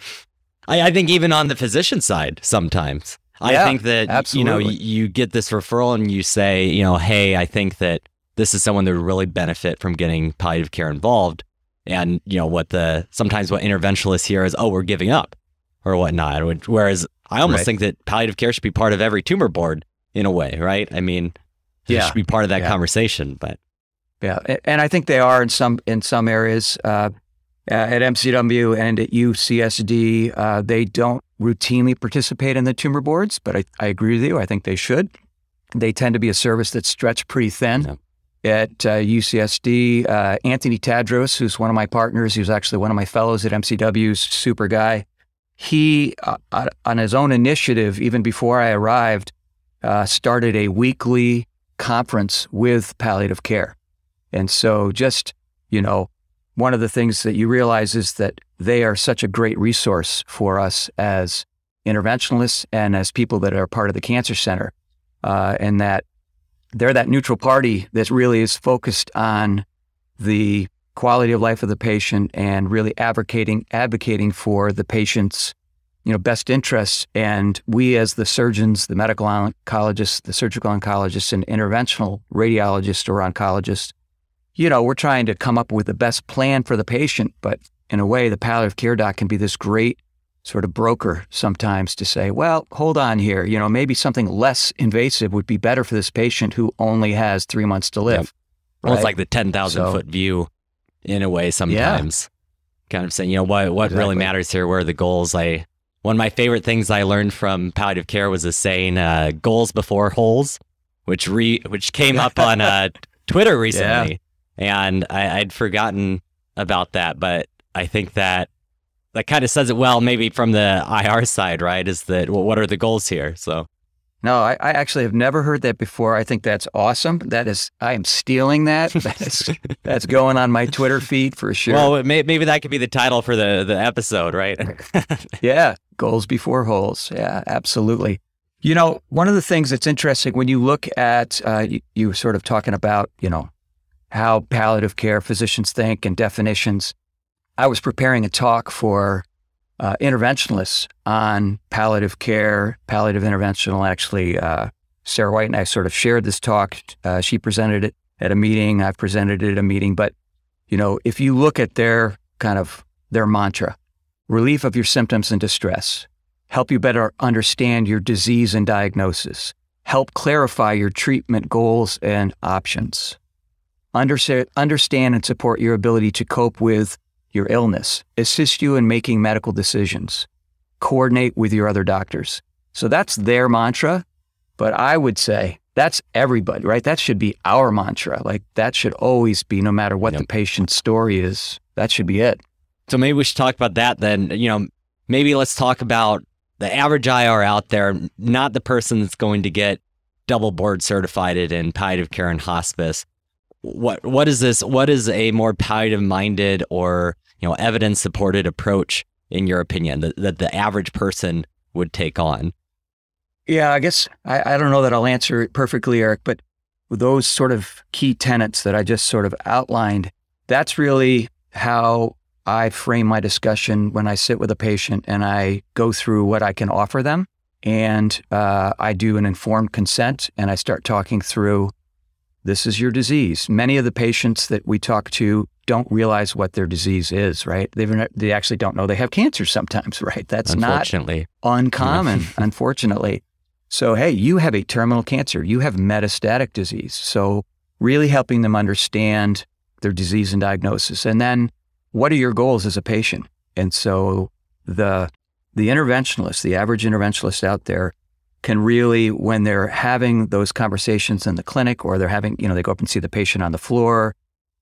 I, 0.67 0.81
I 0.83 0.91
think 0.91 1.09
even 1.09 1.31
on 1.33 1.47
the 1.47 1.55
physician 1.55 2.01
side, 2.01 2.39
sometimes 2.43 3.17
I 3.39 3.53
think 3.65 3.81
that 3.83 4.09
you 4.33 4.43
know 4.43 4.57
you, 4.57 4.71
you 4.71 5.07
get 5.07 5.31
this 5.31 5.49
referral 5.51 5.93
and 5.95 6.09
you 6.11 6.23
say, 6.23 6.65
you 6.65 6.83
know, 6.83 6.97
hey, 6.97 7.35
I 7.35 7.45
think 7.45 7.77
that 7.77 8.01
this 8.35 8.53
is 8.53 8.63
someone 8.63 8.85
that 8.85 8.93
would 8.93 9.01
really 9.01 9.25
benefit 9.25 9.79
from 9.79 9.93
getting 9.93 10.31
palliative 10.33 10.71
care 10.71 10.89
involved, 10.89 11.43
and 11.85 12.19
you 12.25 12.37
know 12.37 12.47
what 12.47 12.69
the 12.69 13.07
sometimes 13.11 13.51
what 13.51 13.61
interventionalists 13.63 14.25
hear 14.25 14.43
is, 14.43 14.55
oh, 14.57 14.69
we're 14.69 14.81
giving 14.83 15.09
up 15.11 15.35
or 15.85 15.95
whatnot. 15.97 16.45
Which- 16.45 16.67
Whereas 16.67 17.05
I 17.29 17.41
almost 17.41 17.59
Right. 17.59 17.65
think 17.65 17.79
that 17.81 18.05
palliative 18.05 18.37
care 18.37 18.53
should 18.53 18.63
be 18.63 18.71
part 18.71 18.93
of 18.93 19.01
every 19.01 19.21
tumor 19.21 19.47
board 19.49 19.85
in 20.13 20.25
a 20.25 20.31
way, 20.31 20.57
right? 20.59 20.87
I 20.91 21.01
mean, 21.01 21.33
it 21.87 21.93
Yeah, 21.93 22.05
should 22.05 22.13
be 22.15 22.23
part 22.23 22.43
of 22.43 22.49
that 22.49 22.61
yeah. 22.61 22.69
conversation, 22.69 23.35
but. 23.39 23.59
Yeah, 24.21 24.39
and 24.65 24.81
I 24.81 24.87
think 24.87 25.05
they 25.05 25.19
are 25.19 25.43
in 25.43 25.49
some 25.49 25.77
in 25.85 26.01
some 26.01 26.27
areas. 26.27 26.77
Uh, 26.83 27.11
at 27.69 28.01
MCW 28.01 28.75
and 28.79 28.97
at 28.99 29.11
UCSD, 29.11 30.31
uh, 30.37 30.61
they 30.61 30.85
don't 30.85 31.21
routinely 31.39 31.99
participate 31.99 32.55
in 32.57 32.63
the 32.63 32.73
tumor 32.73 33.01
boards, 33.01 33.39
but 33.39 33.55
I, 33.57 33.63
I 33.79 33.87
agree 33.87 34.15
with 34.19 34.23
you. 34.27 34.39
I 34.39 34.45
think 34.45 34.63
they 34.63 34.75
should. 34.77 35.09
They 35.75 35.91
tend 35.91 36.13
to 36.13 36.19
be 36.19 36.29
a 36.29 36.33
service 36.33 36.71
that's 36.71 36.87
stretched 36.89 37.27
pretty 37.27 37.49
thin. 37.49 37.97
At 38.43 38.85
uh, 38.85 38.99
UCSD, 39.01 40.07
uh, 40.07 40.37
Anthony 40.45 40.77
Tadros, 40.79 41.37
who's 41.37 41.59
one 41.59 41.69
of 41.69 41.75
my 41.75 41.85
partners, 41.85 42.35
who's 42.35 42.49
actually 42.49 42.77
one 42.77 42.89
of 42.91 42.95
my 42.95 43.03
fellows 43.05 43.45
at 43.45 43.51
MCW, 43.51 44.15
super 44.17 44.67
guy. 44.67 45.05
He, 45.57 46.15
uh, 46.23 46.37
on- 46.51 46.69
on 46.85 46.97
his 46.99 47.13
own 47.13 47.31
initiative, 47.31 47.99
even 47.99 48.21
before 48.21 48.61
I 48.61 48.69
arrived, 48.69 49.33
uh, 49.83 50.05
started 50.05 50.55
a 50.55 50.69
weekly 50.69 51.47
conference 51.77 52.47
with 52.51 52.97
palliative 52.97 53.43
care. 53.43 53.75
And 54.31 54.49
so, 54.49 54.91
just, 54.91 55.33
you 55.69 55.81
know, 55.81 56.09
one 56.55 56.73
of 56.73 56.79
the 56.79 56.89
things 56.89 57.23
that 57.23 57.35
you 57.35 57.47
realize 57.47 57.95
is 57.95 58.13
that 58.13 58.39
they 58.59 58.83
are 58.83 58.95
such 58.95 59.23
a 59.23 59.27
great 59.27 59.57
resource 59.59 60.23
for 60.27 60.59
us 60.59 60.89
as 60.97 61.45
interventionalists 61.85 62.65
and 62.71 62.95
as 62.95 63.11
people 63.11 63.39
that 63.39 63.53
are 63.53 63.67
part 63.67 63.89
of 63.89 63.93
the 63.93 64.01
cancer 64.01 64.35
center, 64.35 64.73
uh, 65.23 65.55
and 65.59 65.79
that 65.79 66.03
they're 66.73 66.93
that 66.93 67.09
neutral 67.09 67.37
party 67.37 67.87
that 67.93 68.11
really 68.11 68.41
is 68.41 68.57
focused 68.57 69.09
on 69.15 69.65
the 70.19 70.67
quality 70.97 71.31
of 71.31 71.39
life 71.39 71.61
of 71.61 71.69
the 71.69 71.77
patient 71.77 72.31
and 72.33 72.71
really 72.71 72.91
advocating 72.97 73.63
advocating 73.71 74.31
for 74.31 74.71
the 74.71 74.83
patient's 74.83 75.53
you 76.03 76.11
know 76.11 76.17
best 76.17 76.49
interests. 76.49 77.05
And 77.13 77.61
we 77.67 77.95
as 77.97 78.15
the 78.15 78.25
surgeons 78.25 78.87
the 78.87 78.95
medical 78.95 79.27
oncologists 79.27 80.23
the 80.23 80.33
surgical 80.33 80.71
oncologists 80.71 81.31
and 81.31 81.45
interventional 81.45 82.21
radiologists 82.33 83.07
or 83.07 83.17
oncologists 83.19 83.93
you 84.55 84.69
know 84.71 84.81
we're 84.81 84.95
trying 84.95 85.27
to 85.27 85.35
come 85.35 85.55
up 85.59 85.71
with 85.71 85.85
the 85.85 85.93
best 85.93 86.25
plan 86.25 86.63
for 86.63 86.75
the 86.75 86.83
patient. 86.83 87.31
But 87.41 87.59
in 87.91 87.99
a 87.99 88.05
way 88.07 88.27
the 88.27 88.37
palliative 88.37 88.75
care 88.75 88.95
doc 88.95 89.17
can 89.17 89.27
be 89.27 89.37
this 89.37 89.55
great 89.55 89.99
sort 90.43 90.65
of 90.65 90.73
broker 90.73 91.25
sometimes 91.29 91.93
to 91.93 92.05
say 92.05 92.31
well 92.31 92.65
hold 92.71 92.97
on 92.97 93.19
here. 93.19 93.45
You 93.45 93.59
know 93.59 93.69
maybe 93.69 93.93
something 93.93 94.25
less 94.25 94.73
invasive 94.79 95.31
would 95.31 95.45
be 95.45 95.57
better 95.57 95.83
for 95.83 95.93
this 95.93 96.09
patient 96.09 96.55
who 96.55 96.73
only 96.79 97.13
has 97.13 97.45
three 97.45 97.65
months 97.65 97.91
to 97.91 98.01
live. 98.01 98.33
Almost 98.83 98.99
right? 98.99 99.09
like 99.09 99.17
the 99.17 99.25
10,000 99.25 99.79
So- 99.83 99.91
foot 99.91 100.07
view 100.07 100.47
in 101.07 101.23
a 101.23 101.29
way 101.29 101.49
sometimes. 101.51 102.29
Kind 102.89 103.05
of 103.05 103.11
saying, 103.11 103.29
you 103.29 103.37
know, 103.37 103.43
what, 103.43 103.73
what 103.73 103.91
really 103.91 104.15
matters 104.15 104.51
here? 104.51 104.67
Where 104.67 104.79
are 104.79 104.83
the 104.83 104.93
goals? 104.93 105.33
I 105.33 105.65
One 106.03 106.15
of 106.15 106.17
my 106.17 106.29
favorite 106.29 106.63
things 106.63 106.89
I 106.89 107.03
learned 107.03 107.33
from 107.33 107.71
palliative 107.71 108.07
care 108.07 108.29
was 108.29 108.45
a 108.45 108.53
saying, 108.53 108.97
uh, 108.97 109.31
goals 109.41 109.71
before 109.71 110.09
holes, 110.11 110.59
which 111.05 111.27
re 111.27 111.61
which 111.67 111.91
came 111.93 112.19
up 112.19 112.37
on 112.39 112.61
uh, 112.61 112.89
Twitter 113.27 113.57
recently. 113.59 114.21
And 114.57 115.05
I, 115.09 115.39
I'd 115.39 115.53
forgotten 115.53 116.21
about 116.55 116.93
that, 116.93 117.19
but 117.19 117.47
I 117.75 117.85
think 117.87 118.13
that 118.13 118.49
that 119.13 119.27
kind 119.27 119.43
of 119.43 119.49
says 119.49 119.69
it 119.69 119.77
well, 119.77 119.99
maybe 120.01 120.29
from 120.29 120.51
the 120.51 120.85
IR 120.89 121.25
side, 121.25 121.61
right? 121.61 121.87
Is 121.87 122.03
that 122.03 122.29
well, 122.29 122.43
what 122.43 122.57
are 122.59 122.67
the 122.67 122.77
goals 122.77 123.07
here? 123.09 123.35
So 123.35 123.67
No, 124.23 124.39
I, 124.39 124.57
I 124.59 124.71
actually 124.71 125.03
have 125.03 125.13
never 125.13 125.43
heard 125.43 125.61
that 125.61 125.77
before. 125.77 126.15
I 126.15 126.23
think 126.23 126.41
that's 126.43 126.67
awesome. 126.73 127.19
That 127.19 127.47
is, 127.47 127.69
I 127.79 127.93
am 127.93 128.03
stealing 128.03 128.65
that. 128.65 128.91
That's, 128.93 129.49
that's 129.83 130.05
going 130.05 130.37
on 130.37 130.51
my 130.51 130.65
Twitter 130.65 130.99
feed 130.99 131.37
for 131.37 131.53
sure. 131.53 131.75
well, 131.75 132.03
may, 132.03 132.23
maybe 132.23 132.45
that 132.45 132.61
could 132.61 132.71
be 132.71 132.77
the 132.77 132.87
title 132.87 133.21
for 133.21 133.35
the 133.35 133.63
the 133.65 133.79
episode, 133.79 134.33
right? 134.33 134.59
yeah, 135.41 135.75
goals 135.97 136.25
before 136.25 136.63
holes. 136.65 137.11
Yeah, 137.13 137.43
absolutely. 137.47 138.19
You 138.61 138.75
know, 138.75 139.01
one 139.09 139.27
of 139.27 139.35
the 139.35 139.41
things 139.41 139.69
that's 139.69 139.87
interesting 139.87 140.33
when 140.33 140.47
you 140.47 140.61
look 140.61 140.87
at, 140.97 141.41
uh, 141.45 141.59
you, 141.59 141.81
you 141.95 142.07
were 142.07 142.13
sort 142.13 142.35
of 142.35 142.43
talking 142.43 142.73
about, 142.73 143.11
you 143.21 143.29
know, 143.29 143.49
how 144.11 144.41
palliative 144.41 144.95
care 144.95 145.21
physicians 145.21 145.71
think 145.71 146.05
and 146.05 146.17
definitions. 146.17 146.93
I 147.57 147.67
was 147.67 147.79
preparing 147.79 148.25
a 148.25 148.29
talk 148.29 148.71
for 148.71 149.23
uh, 149.79 149.95
interventionalists 150.01 150.87
on 151.05 151.59
palliative 151.69 152.19
care, 152.19 152.77
palliative 152.87 153.23
interventional. 153.23 153.87
Actually, 153.87 154.39
uh, 154.39 154.69
Sarah 155.03 155.31
White 155.31 155.45
and 155.45 155.55
I 155.55 155.63
sort 155.63 155.85
of 155.85 155.93
shared 155.93 156.23
this 156.23 156.39
talk. 156.39 156.77
Uh, 157.03 157.21
she 157.21 157.37
presented 157.37 157.83
it 157.83 157.95
at 158.19 158.31
a 158.31 158.35
meeting. 158.35 158.81
I've 158.81 158.97
presented 158.97 159.43
it 159.43 159.51
at 159.51 159.57
a 159.57 159.63
meeting. 159.63 159.95
But 159.95 160.13
you 160.67 160.77
know, 160.77 160.99
if 161.05 161.19
you 161.19 161.35
look 161.35 161.59
at 161.59 161.75
their 161.75 162.17
kind 162.39 162.59
of 162.59 162.83
their 163.11 163.25
mantra, 163.25 163.77
relief 164.27 164.63
of 164.63 164.75
your 164.75 164.83
symptoms 164.83 165.31
and 165.31 165.39
distress, 165.39 166.07
help 166.47 166.71
you 166.71 166.79
better 166.79 167.13
understand 167.19 167.87
your 167.87 167.99
disease 167.99 168.53
and 168.53 168.65
diagnosis, 168.65 169.53
help 169.83 170.13
clarify 170.13 170.73
your 170.73 170.89
treatment 170.89 171.49
goals 171.49 171.99
and 172.01 172.33
options, 172.43 173.17
understand 173.93 175.15
and 175.15 175.25
support 175.25 175.59
your 175.59 175.73
ability 175.73 176.11
to 176.11 176.25
cope 176.25 176.59
with 176.59 176.97
your 177.37 177.47
illness, 177.49 178.03
assist 178.17 178.61
you 178.61 178.75
in 178.75 178.87
making 178.87 179.21
medical 179.21 179.53
decisions, 179.53 180.27
coordinate 180.79 181.37
with 181.37 181.53
your 181.53 181.69
other 181.69 181.85
doctors. 181.85 182.41
So 182.73 182.89
that's 182.89 183.15
their 183.15 183.47
mantra. 183.47 184.05
But 184.57 184.73
I 184.73 184.97
would 184.97 185.17
say 185.17 185.59
that's 185.75 186.01
everybody, 186.15 186.65
right? 186.65 186.83
That 186.83 186.99
should 186.99 187.19
be 187.19 187.35
our 187.45 187.71
mantra. 187.71 188.21
Like 188.25 188.41
that 188.55 188.75
should 188.75 188.93
always 188.95 189.43
be, 189.43 189.61
no 189.61 189.71
matter 189.71 189.95
what 189.95 190.13
Yep. 190.13 190.21
the 190.21 190.27
patient's 190.27 190.75
story 190.75 191.19
is, 191.19 191.59
that 191.75 191.91
should 191.91 192.07
be 192.07 192.19
it. 192.19 192.41
So 192.89 192.97
maybe 192.97 193.13
we 193.13 193.23
should 193.23 193.37
talk 193.37 193.53
about 193.55 193.75
that 193.75 193.99
then. 193.99 194.31
You 194.31 194.49
know, 194.49 194.67
maybe 195.07 195.35
let's 195.35 195.55
talk 195.55 195.81
about 195.81 196.23
the 196.59 196.73
average 196.75 197.05
IR 197.07 197.43
out 197.43 197.69
there, 197.69 197.95
not 198.17 198.53
the 198.53 198.61
person 198.61 198.99
that's 199.01 199.15
going 199.15 199.43
to 199.43 199.51
get 199.51 199.79
double 200.25 200.51
board 200.51 200.81
certified 200.81 201.37
in 201.37 201.71
palliative 201.71 202.09
care 202.09 202.29
and 202.29 202.41
hospice. 202.41 203.05
What 203.61 204.03
what 204.05 204.27
is 204.27 204.39
this? 204.39 204.63
What 204.63 204.89
is 204.89 205.09
a 205.09 205.31
more 205.31 205.53
palliative 205.53 206.01
minded 206.01 206.63
or 206.69 207.15
you 207.39 207.47
know 207.47 207.55
evidence 207.55 208.01
supported 208.01 208.45
approach 208.47 209.05
in 209.29 209.47
your 209.47 209.59
opinion 209.59 209.99
that, 210.01 210.15
that 210.17 210.37
the 210.37 210.53
average 210.55 210.93
person 210.93 211.45
would 211.73 211.93
take 211.93 212.19
on? 212.19 212.53
Yeah, 213.45 213.71
I 213.71 213.79
guess 213.79 214.09
I, 214.25 214.53
I 214.53 214.57
don't 214.57 214.71
know 214.71 214.81
that 214.81 214.93
I'll 214.93 215.05
answer 215.05 215.41
it 215.41 215.53
perfectly, 215.53 216.01
Eric, 216.01 216.21
but 216.23 216.41
those 216.89 217.27
sort 217.27 217.51
of 217.51 217.83
key 217.91 218.13
tenets 218.13 218.63
that 218.63 218.75
I 218.75 218.83
just 218.83 219.05
sort 219.05 219.25
of 219.25 219.35
outlined, 219.45 220.11
that's 220.47 220.77
really 220.77 221.29
how 221.51 222.15
I 222.45 222.69
frame 222.69 223.07
my 223.07 223.19
discussion 223.19 223.91
when 223.91 224.07
I 224.07 224.15
sit 224.15 224.39
with 224.39 224.51
a 224.51 224.55
patient 224.55 225.05
and 225.07 225.23
I 225.25 225.63
go 225.73 225.91
through 225.91 226.25
what 226.25 226.41
I 226.41 226.53
can 226.53 226.69
offer 226.69 227.03
them. 227.03 227.27
And 227.63 228.21
uh, 228.31 228.73
I 228.79 228.93
do 228.93 229.17
an 229.17 229.25
informed 229.25 229.73
consent 229.73 230.29
and 230.37 230.49
I 230.49 230.55
start 230.55 230.83
talking 230.83 231.19
through 231.19 231.71
this 232.43 232.65
is 232.65 232.79
your 232.79 232.91
disease. 232.91 233.49
Many 233.49 233.75
of 233.75 233.83
the 233.83 233.91
patients 233.91 234.47
that 234.47 234.65
we 234.65 234.79
talk 234.79 235.09
to 235.11 235.49
don't 235.67 235.87
realize 235.91 236.35
what 236.35 236.53
their 236.53 236.65
disease 236.65 237.11
is, 237.11 237.45
right? 237.45 237.69
They've, 237.73 238.07
they 238.15 238.31
actually 238.31 238.57
don't 238.57 238.75
know 238.75 238.87
they 238.87 238.95
have 238.95 239.11
cancer 239.11 239.45
sometimes, 239.45 240.01
right? 240.01 240.27
That's 240.27 240.55
not 240.55 240.91
uncommon, 241.43 242.21
unfortunately. 242.37 243.21
So, 243.69 243.93
hey, 243.93 244.09
you 244.09 244.37
have 244.37 244.55
a 244.55 244.63
terminal 244.63 245.03
cancer, 245.03 245.43
you 245.43 245.59
have 245.59 245.75
metastatic 245.75 246.53
disease. 246.53 246.95
So, 246.95 247.43
really 247.79 248.07
helping 248.07 248.41
them 248.41 248.55
understand 248.55 249.45
their 249.81 249.91
disease 249.91 250.33
and 250.33 250.41
diagnosis. 250.41 251.05
And 251.05 251.21
then, 251.21 251.51
what 251.91 252.11
are 252.11 252.15
your 252.15 252.33
goals 252.33 252.65
as 252.65 252.77
a 252.77 252.81
patient? 252.81 253.27
And 253.55 253.73
so, 253.73 254.31
the 254.65 255.09
the 255.53 255.67
interventionalist, 255.67 256.43
the 256.43 256.55
average 256.55 256.85
interventionalist 256.85 257.43
out 257.43 257.65
there, 257.65 257.93
can 258.43 258.59
really, 258.59 259.09
when 259.09 259.43
they're 259.43 259.67
having 259.67 260.27
those 260.27 260.51
conversations 260.51 261.27
in 261.27 261.35
the 261.35 261.43
clinic 261.43 261.83
or 261.83 261.97
they're 261.97 262.07
having, 262.07 262.35
you 262.39 262.47
know, 262.47 262.53
they 262.53 262.61
go 262.61 262.71
up 262.71 262.79
and 262.79 262.89
see 262.89 262.99
the 262.99 263.09
patient 263.09 263.43
on 263.43 263.51
the 263.51 263.57
floor, 263.57 264.15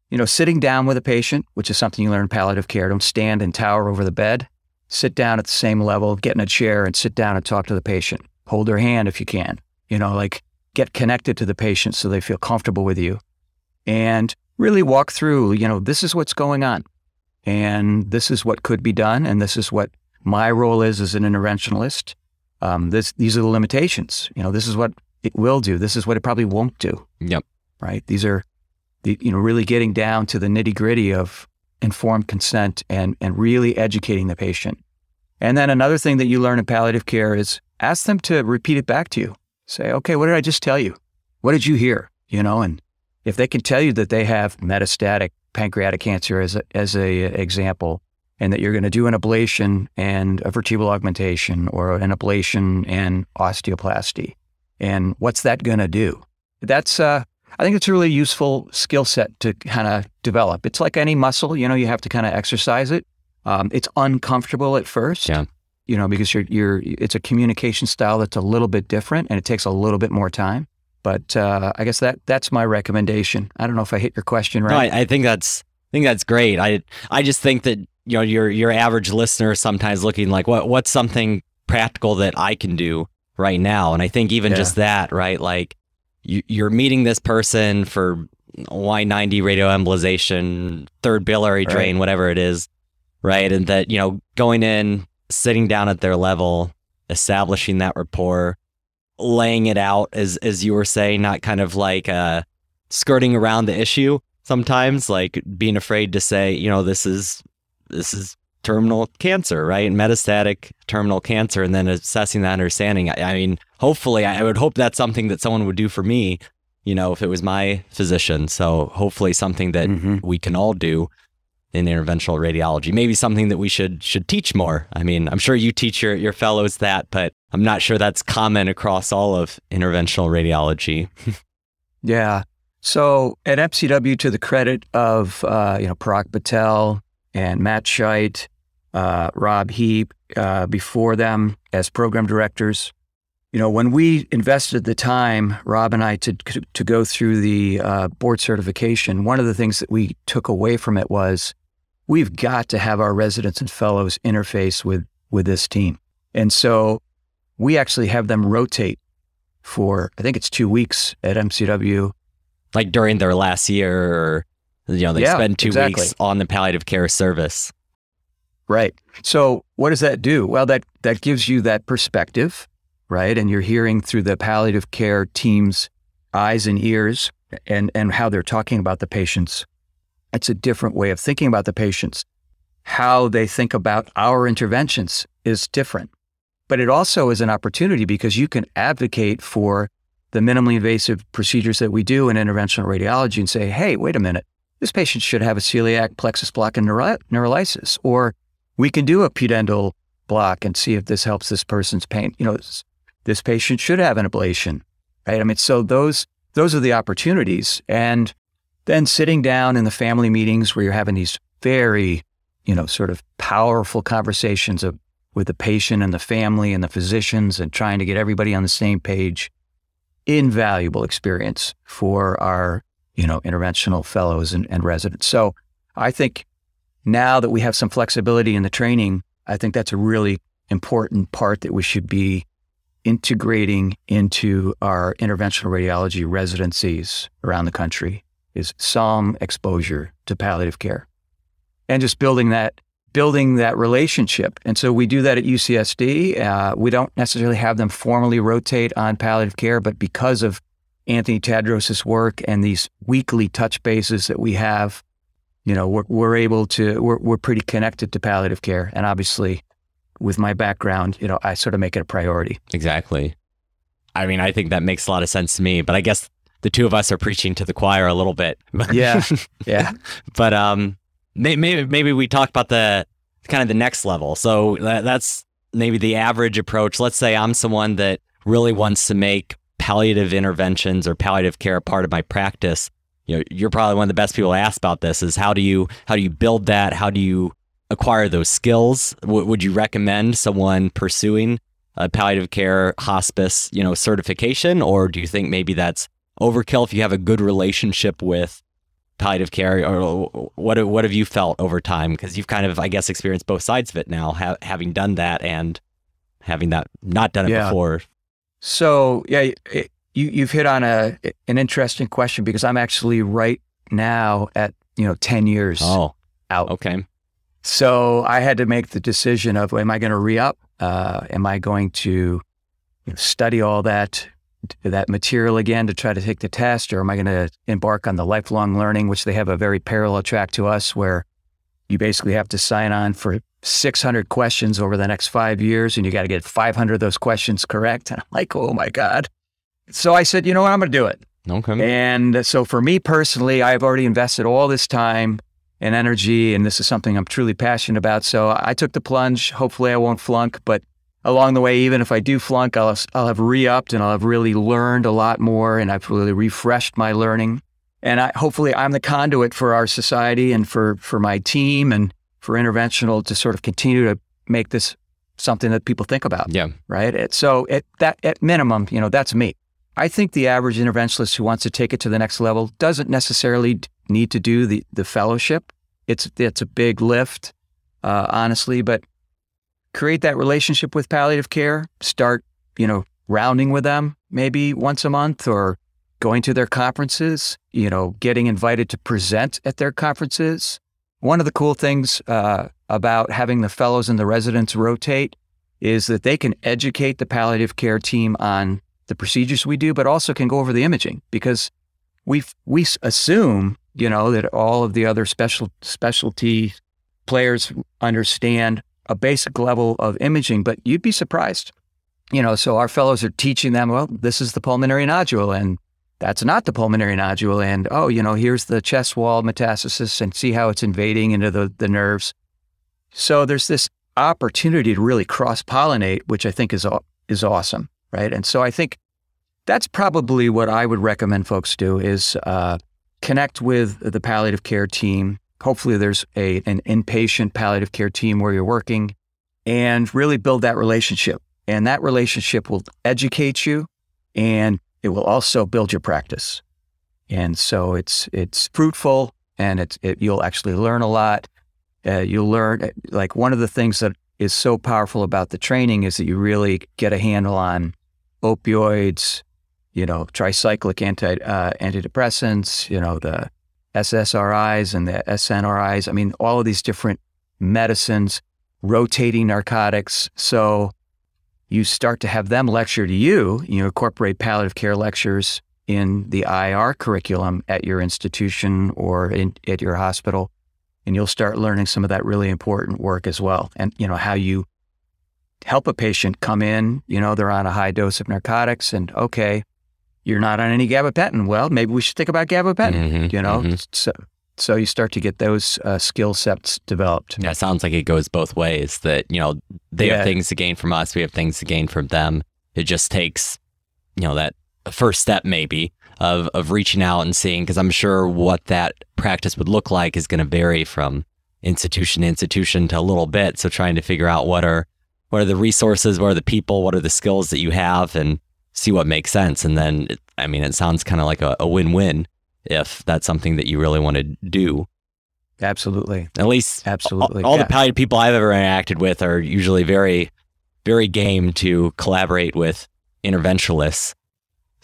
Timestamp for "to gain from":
500.49-500.93, 501.59-502.07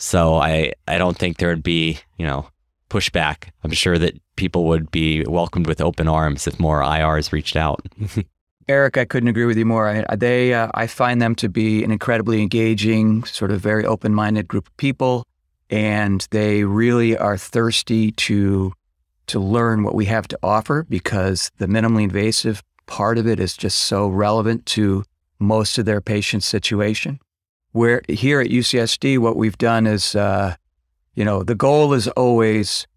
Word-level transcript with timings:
So 0.01 0.37
I, 0.37 0.73
I 0.87 0.97
don't 0.97 1.15
think 1.15 1.37
there 1.37 1.49
would 1.49 1.61
be, 1.61 1.99
you 2.17 2.25
know, 2.25 2.47
pushback. 2.89 3.49
I'm 3.63 3.71
sure 3.71 3.99
that 3.99 4.19
people 4.35 4.65
would 4.65 4.89
be 4.89 5.23
welcomed 5.27 5.67
with 5.67 5.79
open 5.79 6.07
arms 6.07 6.47
if 6.47 6.59
more 6.59 6.81
IRs 6.81 7.31
reached 7.31 7.55
out. 7.55 7.85
Eric, 8.67 8.97
I 8.97 9.05
couldn't 9.05 9.29
agree 9.29 9.45
with 9.45 9.57
you 9.57 9.65
more. 9.65 9.87
I, 9.87 10.15
they, 10.15 10.55
uh, 10.55 10.69
I 10.73 10.87
find 10.87 11.21
them 11.21 11.35
to 11.35 11.49
be 11.49 11.83
an 11.83 11.91
incredibly 11.91 12.41
engaging, 12.41 13.23
sort 13.25 13.51
of 13.51 13.61
very 13.61 13.85
open-minded 13.85 14.47
group 14.47 14.67
of 14.67 14.77
people, 14.77 15.27
and 15.69 16.27
they 16.31 16.63
really 16.63 17.15
are 17.15 17.37
thirsty 17.37 18.11
to 18.11 18.73
to 19.27 19.39
learn 19.39 19.83
what 19.83 19.95
we 19.95 20.05
have 20.05 20.27
to 20.27 20.37
offer 20.43 20.83
because 20.89 21.51
the 21.57 21.67
minimally 21.67 22.03
invasive 22.03 22.63
part 22.87 23.17
of 23.17 23.27
it 23.27 23.39
is 23.39 23.55
just 23.55 23.79
so 23.79 24.07
relevant 24.07 24.65
to 24.65 25.05
most 25.39 25.77
of 25.77 25.85
their 25.85 26.01
patient 26.01 26.43
situation. 26.43 27.19
Where 27.71 28.01
here 28.07 28.41
at 28.41 28.49
UCSD, 28.49 29.17
what 29.17 29.37
we've 29.37 29.57
done 29.57 29.87
is, 29.87 30.15
uh, 30.15 30.55
you 31.15 31.23
know, 31.23 31.43
the 31.43 31.55
goal 31.55 31.93
is 31.93 32.07
always 32.09 32.87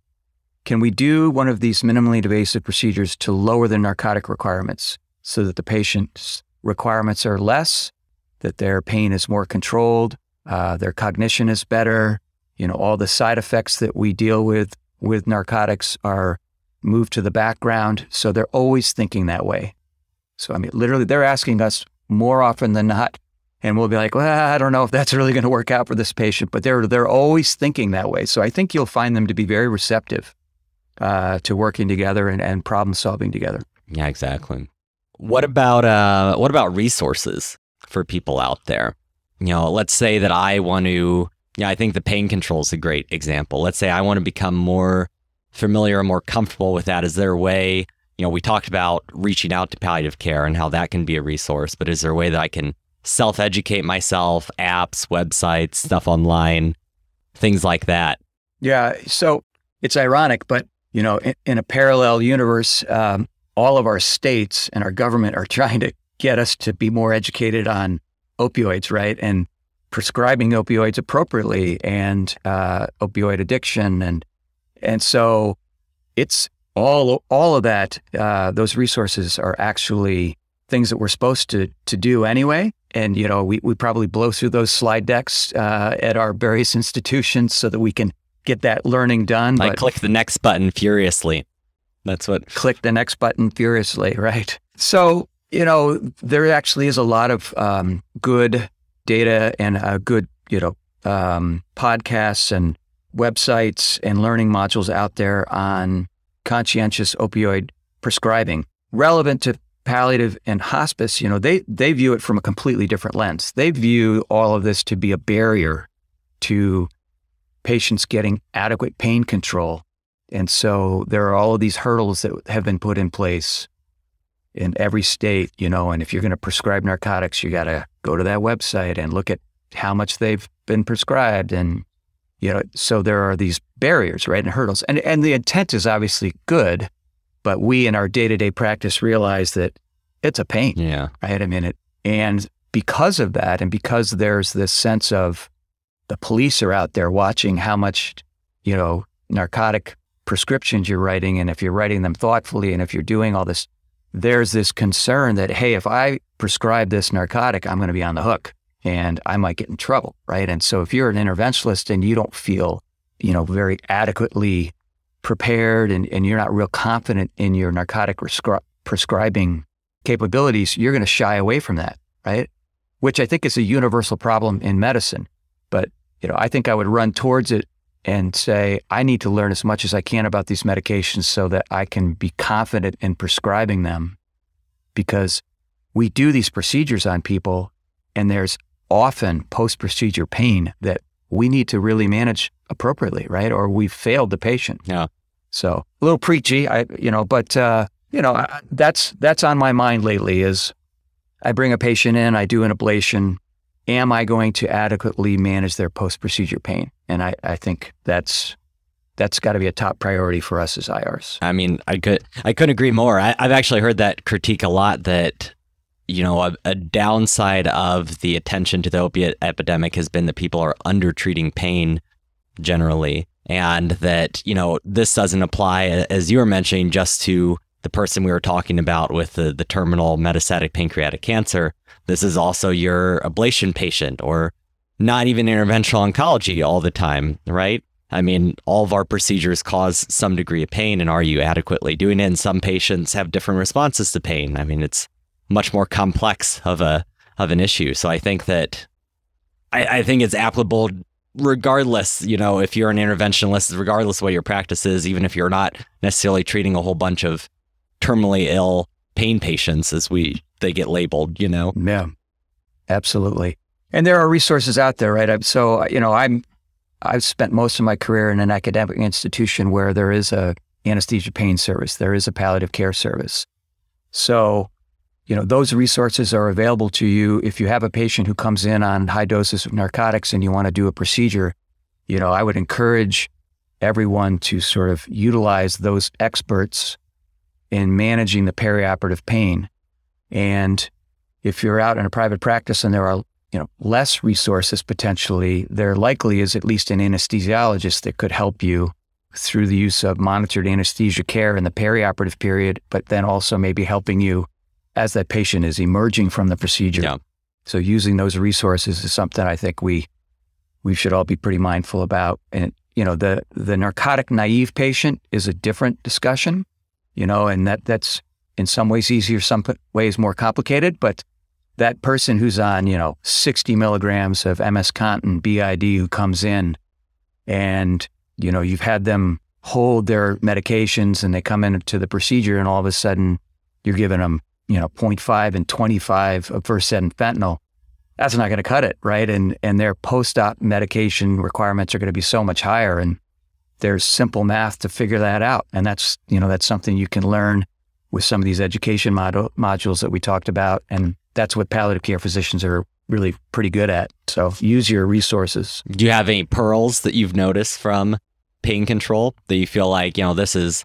can 0.64 0.80
we 0.80 0.90
do 0.90 1.30
one 1.30 1.48
of 1.48 1.60
these 1.60 1.82
minimally 1.82 2.24
invasive 2.24 2.64
procedures 2.64 3.16
to 3.16 3.32
lower 3.32 3.68
the 3.68 3.78
narcotic 3.78 4.28
requirements 4.30 4.96
so 5.20 5.44
that 5.44 5.56
the 5.56 5.62
patient's 5.62 6.42
requirements 6.62 7.26
are 7.26 7.38
less, 7.38 7.92
that 8.40 8.56
their 8.56 8.80
pain 8.80 9.12
is 9.12 9.28
more 9.28 9.44
controlled, 9.44 10.16
uh, 10.46 10.76
their 10.78 10.92
cognition 10.92 11.50
is 11.50 11.64
better, 11.64 12.20
you 12.56 12.66
know, 12.66 12.74
all 12.74 12.96
the 12.96 13.06
side 13.06 13.36
effects 13.36 13.78
that 13.78 13.94
we 13.94 14.12
deal 14.12 14.44
with 14.44 14.74
with 15.00 15.26
narcotics 15.26 15.98
are 16.02 16.38
moved 16.82 17.12
to 17.12 17.22
the 17.22 17.30
background. 17.30 18.06
So 18.08 18.32
they're 18.32 18.46
always 18.46 18.92
thinking 18.92 19.26
that 19.26 19.44
way. 19.44 19.74
So, 20.36 20.54
I 20.54 20.58
mean, 20.58 20.70
literally, 20.72 21.04
they're 21.04 21.24
asking 21.24 21.60
us 21.60 21.84
more 22.08 22.42
often 22.42 22.72
than 22.72 22.86
not. 22.86 23.18
And 23.64 23.78
we'll 23.78 23.88
be 23.88 23.96
like, 23.96 24.14
well, 24.14 24.52
I 24.52 24.58
don't 24.58 24.72
know 24.72 24.84
if 24.84 24.90
that's 24.90 25.14
really 25.14 25.32
going 25.32 25.42
to 25.42 25.48
work 25.48 25.70
out 25.70 25.88
for 25.88 25.94
this 25.94 26.12
patient, 26.12 26.50
but 26.50 26.62
they're 26.62 26.86
they're 26.86 27.08
always 27.08 27.54
thinking 27.54 27.92
that 27.92 28.10
way. 28.10 28.26
So 28.26 28.42
I 28.42 28.50
think 28.50 28.74
you'll 28.74 28.84
find 28.84 29.16
them 29.16 29.26
to 29.26 29.32
be 29.32 29.46
very 29.46 29.68
receptive 29.68 30.34
uh, 31.00 31.38
to 31.44 31.56
working 31.56 31.88
together 31.88 32.28
and, 32.28 32.42
and 32.42 32.62
problem 32.62 32.92
solving 32.92 33.32
together. 33.32 33.62
Yeah, 33.88 34.06
exactly. 34.06 34.68
What 35.16 35.44
about 35.44 35.86
uh, 35.86 36.36
what 36.36 36.50
about 36.50 36.76
resources 36.76 37.56
for 37.88 38.04
people 38.04 38.38
out 38.38 38.66
there? 38.66 38.96
You 39.40 39.46
know, 39.46 39.70
let's 39.70 39.94
say 39.94 40.18
that 40.18 40.30
I 40.30 40.60
want 40.60 40.84
to 40.84 41.30
yeah, 41.56 41.70
I 41.70 41.74
think 41.74 41.94
the 41.94 42.02
pain 42.02 42.28
control 42.28 42.60
is 42.60 42.72
a 42.74 42.76
great 42.76 43.06
example. 43.10 43.62
Let's 43.62 43.78
say 43.78 43.88
I 43.88 44.02
want 44.02 44.18
to 44.18 44.24
become 44.24 44.54
more 44.54 45.08
familiar 45.52 46.00
and 46.00 46.08
more 46.08 46.20
comfortable 46.20 46.74
with 46.74 46.84
that. 46.84 47.02
Is 47.02 47.14
there 47.14 47.30
a 47.30 47.38
way, 47.38 47.86
you 48.18 48.22
know, 48.24 48.28
we 48.28 48.42
talked 48.42 48.68
about 48.68 49.04
reaching 49.14 49.54
out 49.54 49.70
to 49.70 49.78
palliative 49.78 50.18
care 50.18 50.44
and 50.44 50.54
how 50.54 50.68
that 50.68 50.90
can 50.90 51.06
be 51.06 51.16
a 51.16 51.22
resource, 51.22 51.74
but 51.74 51.88
is 51.88 52.02
there 52.02 52.10
a 52.10 52.14
way 52.14 52.28
that 52.28 52.40
I 52.40 52.48
can 52.48 52.74
self 53.04 53.38
educate 53.38 53.84
myself, 53.84 54.50
apps, 54.58 55.06
websites, 55.08 55.76
stuff 55.76 56.08
online, 56.08 56.74
things 57.34 57.64
like 57.64 57.86
that? 57.86 58.18
Yeah. 58.60 58.94
So 59.06 59.44
it's 59.82 59.96
ironic, 59.96 60.46
but, 60.46 60.66
you 60.92 61.02
know, 61.02 61.18
in, 61.18 61.34
in 61.46 61.58
a 61.58 61.62
parallel 61.62 62.22
universe, 62.22 62.84
um, 62.88 63.28
all 63.56 63.78
of 63.78 63.86
our 63.86 64.00
states 64.00 64.68
and 64.72 64.82
our 64.82 64.90
government 64.90 65.36
are 65.36 65.46
trying 65.48 65.80
to 65.80 65.92
get 66.18 66.38
us 66.38 66.56
to 66.56 66.72
be 66.72 66.90
more 66.90 67.12
educated 67.12 67.68
on 67.68 68.00
opioids, 68.38 68.90
right? 68.90 69.18
And 69.20 69.46
prescribing 69.94 70.50
opioids 70.50 70.98
appropriately 70.98 71.78
and 71.84 72.34
uh, 72.44 72.84
opioid 73.00 73.38
addiction 73.38 74.02
and 74.02 74.24
and 74.82 75.00
so 75.00 75.56
it's 76.16 76.48
all 76.74 77.22
all 77.30 77.54
of 77.54 77.62
that 77.62 78.00
uh, 78.18 78.50
those 78.50 78.76
resources 78.76 79.38
are 79.38 79.54
actually 79.56 80.36
things 80.66 80.90
that 80.90 80.96
we're 80.96 81.06
supposed 81.06 81.48
to 81.48 81.68
to 81.86 81.96
do 81.96 82.24
anyway 82.24 82.72
and 82.94 83.16
you 83.16 83.28
know 83.28 83.44
we, 83.44 83.60
we 83.62 83.74
probably 83.74 84.06
blow 84.06 84.32
through 84.32 84.50
those 84.50 84.70
slide 84.70 85.04
decks 85.04 85.52
uh, 85.54 85.96
at 86.02 86.16
our 86.16 86.32
various 86.32 86.74
institutions 86.74 87.54
so 87.54 87.68
that 87.68 87.80
we 87.80 87.92
can 87.92 88.12
get 88.44 88.62
that 88.62 88.86
learning 88.86 89.26
done 89.26 89.56
like 89.56 89.76
click 89.76 89.94
the 89.96 90.08
next 90.08 90.38
button 90.38 90.70
furiously. 90.70 91.44
That's 92.04 92.28
what 92.28 92.46
click 92.46 92.82
the 92.82 92.92
next 92.92 93.16
button 93.16 93.50
furiously 93.50 94.14
right. 94.16 94.58
So 94.76 95.28
you 95.50 95.64
know 95.64 95.98
there 96.22 96.50
actually 96.50 96.86
is 96.86 96.96
a 96.96 97.02
lot 97.02 97.30
of 97.30 97.52
um, 97.56 98.02
good 98.20 98.70
data 99.06 99.54
and 99.58 99.76
a 99.76 99.98
good, 99.98 100.28
you 100.48 100.60
know, 100.60 100.76
um, 101.04 101.62
podcasts 101.76 102.52
and 102.52 102.78
websites 103.16 104.00
and 104.02 104.22
learning 104.22 104.50
modules 104.50 104.88
out 104.88 105.16
there 105.16 105.50
on 105.52 106.08
conscientious 106.44 107.14
opioid 107.16 107.70
prescribing 108.00 108.66
relevant 108.92 109.40
to 109.42 109.54
palliative 109.84 110.36
and 110.46 110.60
hospice. 110.60 111.20
You 111.20 111.28
know, 111.28 111.38
they 111.38 111.64
they 111.68 111.92
view 111.92 112.12
it 112.12 112.22
from 112.22 112.38
a 112.38 112.42
completely 112.42 112.86
different 112.86 113.14
lens. 113.14 113.52
They 113.54 113.70
view 113.70 114.24
all 114.28 114.54
of 114.54 114.62
this 114.62 114.82
to 114.84 114.96
be 114.96 115.12
a 115.12 115.18
barrier 115.18 115.88
to 116.40 116.88
patients 117.62 118.04
getting 118.04 118.40
adequate 118.52 118.98
pain 118.98 119.24
control. 119.24 119.82
And 120.30 120.50
so 120.50 121.04
there 121.08 121.26
are 121.28 121.34
all 121.34 121.54
of 121.54 121.60
these 121.60 121.76
hurdles 121.76 122.22
that 122.22 122.32
have 122.48 122.64
been 122.64 122.78
put 122.78 122.98
in 122.98 123.10
place 123.10 123.68
in 124.54 124.72
every 124.76 125.02
state, 125.02 125.50
you 125.58 125.68
know, 125.68 125.90
and 125.90 126.00
if 126.00 126.12
you're 126.12 126.22
going 126.22 126.30
to 126.30 126.36
prescribe 126.36 126.84
narcotics, 126.84 127.42
you 127.42 127.50
got 127.50 127.64
to 127.64 127.84
go 128.02 128.16
to 128.16 128.24
that 128.24 128.38
website 128.38 128.98
and 128.98 129.12
look 129.12 129.30
at 129.30 129.40
how 129.74 129.92
much 129.92 130.18
they've 130.18 130.48
been 130.66 130.84
prescribed 130.84 131.52
and 131.52 131.84
you 132.40 132.52
know 132.52 132.62
so 132.74 133.02
there 133.02 133.22
are 133.22 133.36
these 133.36 133.60
barriers 133.76 134.26
right 134.26 134.44
and 134.44 134.54
hurdles 134.54 134.82
and 134.84 134.98
and 135.00 135.22
the 135.22 135.32
intent 135.32 135.74
is 135.74 135.86
obviously 135.86 136.32
good 136.46 136.88
but 137.44 137.60
we 137.60 137.86
in 137.86 137.94
our 137.94 138.08
day-to-day 138.08 138.50
practice 138.50 139.02
realize 139.02 139.54
that 139.54 139.78
it's 140.24 140.40
a 140.40 140.44
pain 140.44 140.74
yeah 140.76 141.08
right 141.22 141.40
i 141.40 141.46
mean 141.46 141.64
it 141.64 141.76
and 142.04 142.48
because 142.72 143.20
of 143.20 143.32
that 143.34 143.60
and 143.60 143.70
because 143.70 144.10
there's 144.10 144.52
this 144.52 144.72
sense 144.72 145.12
of 145.12 145.48
the 146.08 146.16
police 146.16 146.60
are 146.62 146.72
out 146.72 146.94
there 146.94 147.10
watching 147.10 147.58
how 147.58 147.76
much 147.76 148.16
you 148.64 148.76
know 148.76 149.04
narcotic 149.30 149.96
prescriptions 150.24 150.88
you're 150.88 150.98
writing 150.98 151.38
and 151.38 151.48
if 151.48 151.62
you're 151.62 151.72
writing 151.72 152.02
them 152.02 152.14
thoughtfully 152.14 152.72
and 152.72 152.82
if 152.82 152.92
you're 152.92 153.02
doing 153.02 153.36
all 153.36 153.44
this 153.44 153.68
there's 154.14 154.52
this 154.52 154.70
concern 154.70 155.34
that, 155.34 155.50
hey, 155.50 155.74
if 155.74 155.88
I 155.88 156.20
prescribe 156.38 156.88
this 156.90 157.12
narcotic, 157.12 157.66
I'm 157.66 157.78
going 157.78 157.88
to 157.88 157.92
be 157.92 158.04
on 158.04 158.14
the 158.14 158.22
hook 158.22 158.54
and 158.84 159.20
I 159.26 159.36
might 159.36 159.56
get 159.56 159.68
in 159.68 159.76
trouble, 159.76 160.14
right? 160.28 160.48
And 160.48 160.62
so 160.62 160.82
if 160.82 160.94
you're 160.94 161.10
an 161.10 161.16
interventionalist 161.16 161.90
and 161.90 162.04
you 162.04 162.14
don't 162.14 162.34
feel, 162.34 162.80
you 163.18 163.32
know, 163.32 163.44
very 163.44 163.78
adequately 163.88 164.70
prepared 165.24 165.90
and, 165.90 166.06
and 166.12 166.24
you're 166.24 166.38
not 166.38 166.54
real 166.54 166.68
confident 166.68 167.32
in 167.36 167.54
your 167.54 167.72
narcotic 167.72 168.18
prescri- 168.18 168.60
prescribing 168.84 169.64
capabilities, 170.04 170.76
you're 170.76 170.92
going 170.92 171.02
to 171.02 171.06
shy 171.06 171.34
away 171.34 171.58
from 171.58 171.76
that, 171.76 171.98
right? 172.24 172.48
Which 173.00 173.18
I 173.18 173.26
think 173.26 173.44
is 173.44 173.56
a 173.56 173.62
universal 173.62 174.16
problem 174.16 174.60
in 174.60 174.78
medicine. 174.78 175.26
But, 175.70 175.88
you 176.20 176.28
know, 176.28 176.36
I 176.38 176.46
think 176.46 176.68
I 176.68 176.74
would 176.74 176.86
run 176.86 177.12
towards 177.12 177.50
it 177.50 177.64
and 178.04 178.36
say, 178.36 178.80
I 178.90 179.02
need 179.02 179.22
to 179.22 179.30
learn 179.30 179.50
as 179.50 179.64
much 179.64 179.84
as 179.84 179.94
I 179.94 180.02
can 180.02 180.26
about 180.26 180.46
these 180.46 180.62
medications 180.62 181.24
so 181.24 181.48
that 181.48 181.64
I 181.70 181.86
can 181.86 182.12
be 182.12 182.30
confident 182.36 182.96
in 183.00 183.14
prescribing 183.14 183.82
them. 183.82 184.18
Because 184.92 185.42
we 185.94 186.10
do 186.10 186.30
these 186.30 186.50
procedures 186.50 187.06
on 187.06 187.22
people, 187.22 187.72
and 188.14 188.30
there's 188.30 188.58
often 188.90 189.44
post 189.44 189.78
procedure 189.78 190.26
pain 190.26 190.74
that 190.82 191.00
we 191.34 191.48
need 191.48 191.68
to 191.68 191.80
really 191.80 192.06
manage 192.06 192.52
appropriately, 192.70 193.26
right? 193.28 193.52
Or 193.52 193.68
we've 193.68 193.92
failed 193.92 194.30
the 194.30 194.38
patient. 194.38 194.80
Yeah. 194.84 195.06
So 195.50 195.84
a 196.00 196.04
little 196.04 196.18
preachy, 196.18 196.68
I, 196.68 196.86
you 196.98 197.10
know, 197.10 197.24
but, 197.24 197.56
uh, 197.56 197.86
you 198.10 198.22
know, 198.22 198.46
that's, 198.70 199.14
that's 199.18 199.44
on 199.44 199.58
my 199.58 199.72
mind 199.72 200.04
lately 200.04 200.42
is 200.42 200.72
I 201.42 201.52
bring 201.52 201.72
a 201.72 201.78
patient 201.78 202.16
in, 202.16 202.34
I 202.34 202.46
do 202.46 202.62
an 202.62 202.72
ablation, 202.72 203.36
am 203.86 204.12
I 204.12 204.24
going 204.24 204.52
to 204.54 204.68
adequately 204.68 205.36
manage 205.36 205.76
their 205.76 205.90
post 205.90 206.20
procedure 206.20 206.60
pain? 206.60 206.90
And 207.08 207.22
I, 207.22 207.34
I 207.42 207.56
think 207.56 207.92
that's 208.04 208.56
that's 209.16 209.38
got 209.38 209.52
to 209.52 209.58
be 209.58 209.66
a 209.66 209.72
top 209.72 210.00
priority 210.00 210.40
for 210.40 210.60
us 210.60 210.76
as 210.76 210.88
IRs. 210.88 211.38
I 211.40 211.52
mean, 211.52 211.78
I 211.86 211.98
could 211.98 212.24
I 212.44 212.52
couldn't 212.52 212.70
agree 212.70 212.90
more. 212.90 213.20
I, 213.20 213.34
have 213.38 213.52
actually 213.52 213.80
heard 213.80 213.98
that 213.98 214.24
critique 214.24 214.62
a 214.62 214.68
lot. 214.68 215.04
That 215.04 215.54
you 216.08 216.22
know, 216.22 216.42
a, 216.42 216.54
a, 216.64 216.74
downside 216.74 217.66
of 217.68 218.20
the 218.20 218.36
attention 218.36 218.82
to 218.82 218.90
the 218.90 218.98
opiate 218.98 219.36
epidemic 219.40 219.94
has 219.94 220.08
been 220.08 220.26
that 220.26 220.34
people 220.34 220.60
are 220.60 220.76
under 220.84 221.12
treating 221.12 221.50
pain 221.50 222.00
generally, 222.60 223.26
and 223.46 223.92
that 223.92 224.42
you 224.44 224.54
know 224.54 224.78
this 224.84 225.14
doesn't 225.14 225.42
apply 225.42 225.84
as 226.10 226.30
you 226.30 226.38
were 226.38 226.46
mentioning 226.46 226.90
just 226.90 227.22
to 227.22 227.58
the 227.82 227.90
person 227.90 228.24
we 228.24 228.32
were 228.32 228.40
talking 228.40 228.78
about 228.78 229.12
with 229.12 229.34
the, 229.34 229.52
the 229.52 229.64
terminal 229.64 230.18
metastatic 230.18 230.72
pancreatic 230.72 231.22
cancer. 231.22 231.74
This 232.06 232.22
is 232.22 232.36
also 232.36 232.70
your 232.70 233.20
ablation 233.20 233.74
patient 233.74 234.22
or 234.22 234.52
not 234.98 235.26
even 235.26 235.46
interventional 235.46 236.10
oncology 236.10 236.66
all 236.66 236.80
the 236.80 236.90
time, 236.90 237.38
right? 237.46 237.82
I 238.10 238.22
mean, 238.22 238.54
all 238.64 238.84
of 238.84 238.92
our 238.92 239.04
procedures 239.04 239.62
cause 239.62 240.06
some 240.08 240.36
degree 240.36 240.62
of 240.62 240.70
pain, 240.70 241.00
and 241.00 241.10
are 241.10 241.22
you 241.22 241.40
adequately 241.40 241.96
doing 241.96 242.20
it? 242.20 242.24
And 242.24 242.38
some 242.38 242.60
patients 242.60 243.12
have 243.12 243.32
different 243.32 243.58
responses 243.58 244.12
to 244.12 244.20
pain. 244.20 244.56
I 244.56 244.64
mean, 244.64 244.82
it's 244.82 245.08
much 245.48 245.72
more 245.72 245.86
complex 245.86 246.60
of 246.64 246.80
a 246.80 247.04
of 247.38 247.50
an 247.50 247.60
issue. 247.60 247.94
So 247.94 248.08
I 248.08 248.18
think 248.18 248.44
that 248.44 248.86
I, 249.72 249.98
I 249.98 250.02
think 250.02 250.22
it's 250.22 250.34
applicable 250.34 250.90
regardless, 251.36 252.22
you 252.22 252.36
know, 252.36 252.60
if 252.60 252.76
you're 252.76 252.90
an 252.90 252.96
interventionist, 252.96 253.76
regardless 253.76 254.18
of 254.18 254.22
what 254.22 254.32
your 254.32 254.42
practice 254.42 254.86
is, 254.86 255.06
even 255.06 255.24
if 255.24 255.34
you're 255.34 255.50
not 255.50 255.76
necessarily 256.02 256.44
treating 256.44 256.76
a 256.76 256.82
whole 256.82 256.94
bunch 256.94 257.24
of 257.24 257.48
terminally 258.00 258.46
ill 258.46 258.88
pain 259.16 259.40
patients 259.40 259.92
as 259.92 260.10
we 260.10 260.42
they 260.60 260.72
get 260.72 260.88
labeled, 260.88 261.40
you 261.40 261.48
know. 261.48 261.72
Yeah. 261.76 262.06
Absolutely. 262.88 263.56
And 263.92 264.06
there 264.06 264.18
are 264.18 264.28
resources 264.28 264.78
out 264.78 264.98
there, 264.98 265.12
right? 265.12 265.44
So, 265.44 265.86
you 265.88 266.00
know, 266.00 266.12
I'm 266.12 266.44
I've 267.02 267.24
spent 267.24 267.52
most 267.52 267.78
of 267.78 267.84
my 267.84 267.96
career 267.96 268.30
in 268.30 268.40
an 268.40 268.50
academic 268.50 268.96
institution 268.96 269.70
where 269.70 269.92
there 269.92 270.10
is 270.10 270.32
a 270.32 270.54
anesthesia 270.86 271.32
pain 271.32 271.56
service, 271.56 271.96
there 271.96 272.14
is 272.14 272.26
a 272.26 272.32
palliative 272.32 272.72
care 272.72 272.92
service. 272.92 273.46
So, 274.10 274.70
you 275.26 275.34
know, 275.34 275.44
those 275.44 275.72
resources 275.72 276.34
are 276.34 276.48
available 276.48 276.90
to 276.90 277.06
you 277.06 277.40
if 277.42 277.58
you 277.58 277.66
have 277.66 277.82
a 277.82 277.90
patient 277.90 278.26
who 278.26 278.34
comes 278.34 278.66
in 278.66 278.82
on 278.82 279.08
high 279.08 279.24
doses 279.24 279.64
of 279.64 279.72
narcotics 279.72 280.32
and 280.32 280.44
you 280.44 280.50
want 280.50 280.66
to 280.66 280.72
do 280.72 280.86
a 280.86 280.92
procedure. 280.92 281.54
you 282.06 282.18
know, 282.18 282.30
I 282.30 282.42
would 282.42 282.56
encourage 282.56 283.30
everyone 283.80 284.38
to 284.38 284.60
sort 284.60 284.90
of 284.90 285.06
utilize 285.08 285.78
those 285.78 286.10
experts 286.20 286.98
in 287.70 287.96
managing 287.96 288.44
the 288.44 288.52
perioperative 288.52 289.24
pain. 289.24 289.70
And 290.30 290.88
if 291.42 291.62
you're 291.62 291.80
out 291.80 291.96
in 291.96 292.04
a 292.04 292.10
private 292.10 292.40
practice 292.40 292.84
and 292.84 292.92
there 292.92 293.06
are 293.06 293.22
you 293.52 293.58
know 293.58 293.70
less 293.78 294.22
resources 294.22 294.82
potentially, 294.82 295.66
there 295.70 295.96
likely 295.96 296.40
is 296.40 296.54
at 296.54 296.64
least 296.64 296.90
an 296.90 296.98
anesthesiologist 296.98 298.02
that 298.02 298.18
could 298.18 298.32
help 298.32 298.62
you 298.62 298.90
through 299.34 299.66
the 299.66 299.76
use 299.76 300.04
of 300.04 300.18
monitored 300.18 300.66
anesthesia 300.66 301.24
care 301.24 301.56
in 301.56 301.64
the 301.64 301.70
perioperative 301.70 302.38
period, 302.38 302.80
but 302.90 303.06
then 303.06 303.24
also 303.24 303.56
maybe 303.56 303.84
helping 303.84 304.20
you 304.20 304.46
as 304.96 305.12
that 305.14 305.28
patient 305.28 305.64
is 305.64 305.78
emerging 305.78 306.30
from 306.30 306.48
the 306.48 306.56
procedure. 306.56 307.02
Yeah. 307.02 307.16
So 307.64 307.78
using 307.78 308.16
those 308.16 308.36
resources 308.36 309.04
is 309.04 309.12
something 309.12 309.46
I 309.46 309.56
think 309.56 309.82
we 309.82 310.06
we 310.82 310.94
should 310.94 311.12
all 311.12 311.24
be 311.24 311.36
pretty 311.36 311.58
mindful 311.58 312.02
about. 312.02 312.40
And 312.52 312.72
you 312.94 313.04
know, 313.04 313.16
the 313.16 313.42
the 313.52 313.76
narcotic 313.76 314.30
naive 314.30 314.74
patient 314.74 315.20
is 315.32 315.48
a 315.48 315.54
different 315.54 316.02
discussion, 316.02 316.66
you 317.14 317.26
know, 317.26 317.48
and 317.48 317.66
that 317.66 317.84
that's 317.84 318.22
in 318.56 318.66
some 318.66 318.88
ways 318.88 319.10
easier, 319.10 319.40
some 319.40 319.64
ways 319.92 320.18
more 320.18 320.34
complicated, 320.34 321.00
but 321.00 321.24
that 321.76 322.02
person 322.02 322.38
who's 322.38 322.58
on, 322.58 322.86
you 322.86 322.96
know, 322.96 323.16
60 323.22 323.74
milligrams 323.74 324.46
of 324.46 324.60
MS 324.60 324.92
Contin 324.92 325.42
BID 325.42 325.82
who 325.98 326.08
comes 326.08 326.44
in 326.44 326.76
and, 327.46 328.08
you 328.36 328.52
know, 328.52 328.60
you've 328.60 328.80
had 328.80 329.04
them 329.04 329.40
hold 329.62 330.06
their 330.06 330.36
medications 330.36 331.24
and 331.24 331.34
they 331.34 331.42
come 331.42 331.64
into 331.64 331.98
the 331.98 332.06
procedure 332.06 332.58
and 332.58 332.68
all 332.68 332.78
of 332.78 332.86
a 332.86 332.92
sudden 332.92 333.38
you're 333.82 333.96
giving 333.96 334.20
them, 334.20 334.40
you 334.68 334.78
know, 334.78 334.88
0.5 334.90 335.54
and 335.54 335.68
25 335.68 336.50
of 336.50 336.66
Versed 336.66 336.92
and 336.92 337.16
fentanyl. 337.16 337.58
That's 338.16 338.36
not 338.36 338.48
going 338.48 338.58
to 338.58 338.62
cut 338.62 338.84
it, 338.84 338.96
right? 339.02 339.28
And 339.28 339.58
and 339.62 339.80
their 339.80 339.94
post-op 339.94 340.60
medication 340.60 341.40
requirements 341.40 341.94
are 341.94 341.98
going 341.98 342.06
to 342.06 342.12
be 342.12 342.20
so 342.20 342.44
much 342.44 342.60
higher 342.60 342.98
and 342.98 343.18
there's 343.80 344.04
simple 344.04 344.44
math 344.44 344.78
to 344.80 344.88
figure 344.88 345.18
that 345.18 345.42
out. 345.42 345.66
And 345.72 345.84
that's, 345.84 346.16
you 346.28 346.38
know, 346.38 346.48
that's 346.48 346.64
something 346.64 346.96
you 346.96 347.08
can 347.08 347.26
learn 347.26 347.66
with 348.12 348.22
some 348.24 348.40
of 348.40 348.44
these 348.44 348.60
education 348.60 349.12
mod- 349.12 349.34
modules 349.58 350.00
that 350.00 350.10
we 350.10 350.20
talked 350.20 350.48
about 350.48 350.84
and 350.88 351.16
that's 351.34 351.56
what 351.56 351.68
palliative 351.68 352.02
care 352.02 352.20
physicians 352.20 352.64
are 352.64 352.84
really 353.08 353.34
pretty 353.52 353.70
good 353.70 353.90
at. 353.90 354.12
So 354.28 354.54
use 354.60 354.88
your 354.88 355.06
resources. 355.06 355.82
Do 355.90 356.04
you 356.04 356.12
have 356.12 356.28
any 356.28 356.44
pearls 356.44 357.00
that 357.00 357.14
you've 357.14 357.36
noticed 357.36 357.78
from 357.78 358.16
pain 358.62 358.86
control 358.86 359.34
that 359.48 359.56
you 359.56 359.66
feel 359.66 359.90
like, 359.90 360.16
you 360.16 360.24
know, 360.24 360.34
this 360.34 360.56
is 360.56 360.84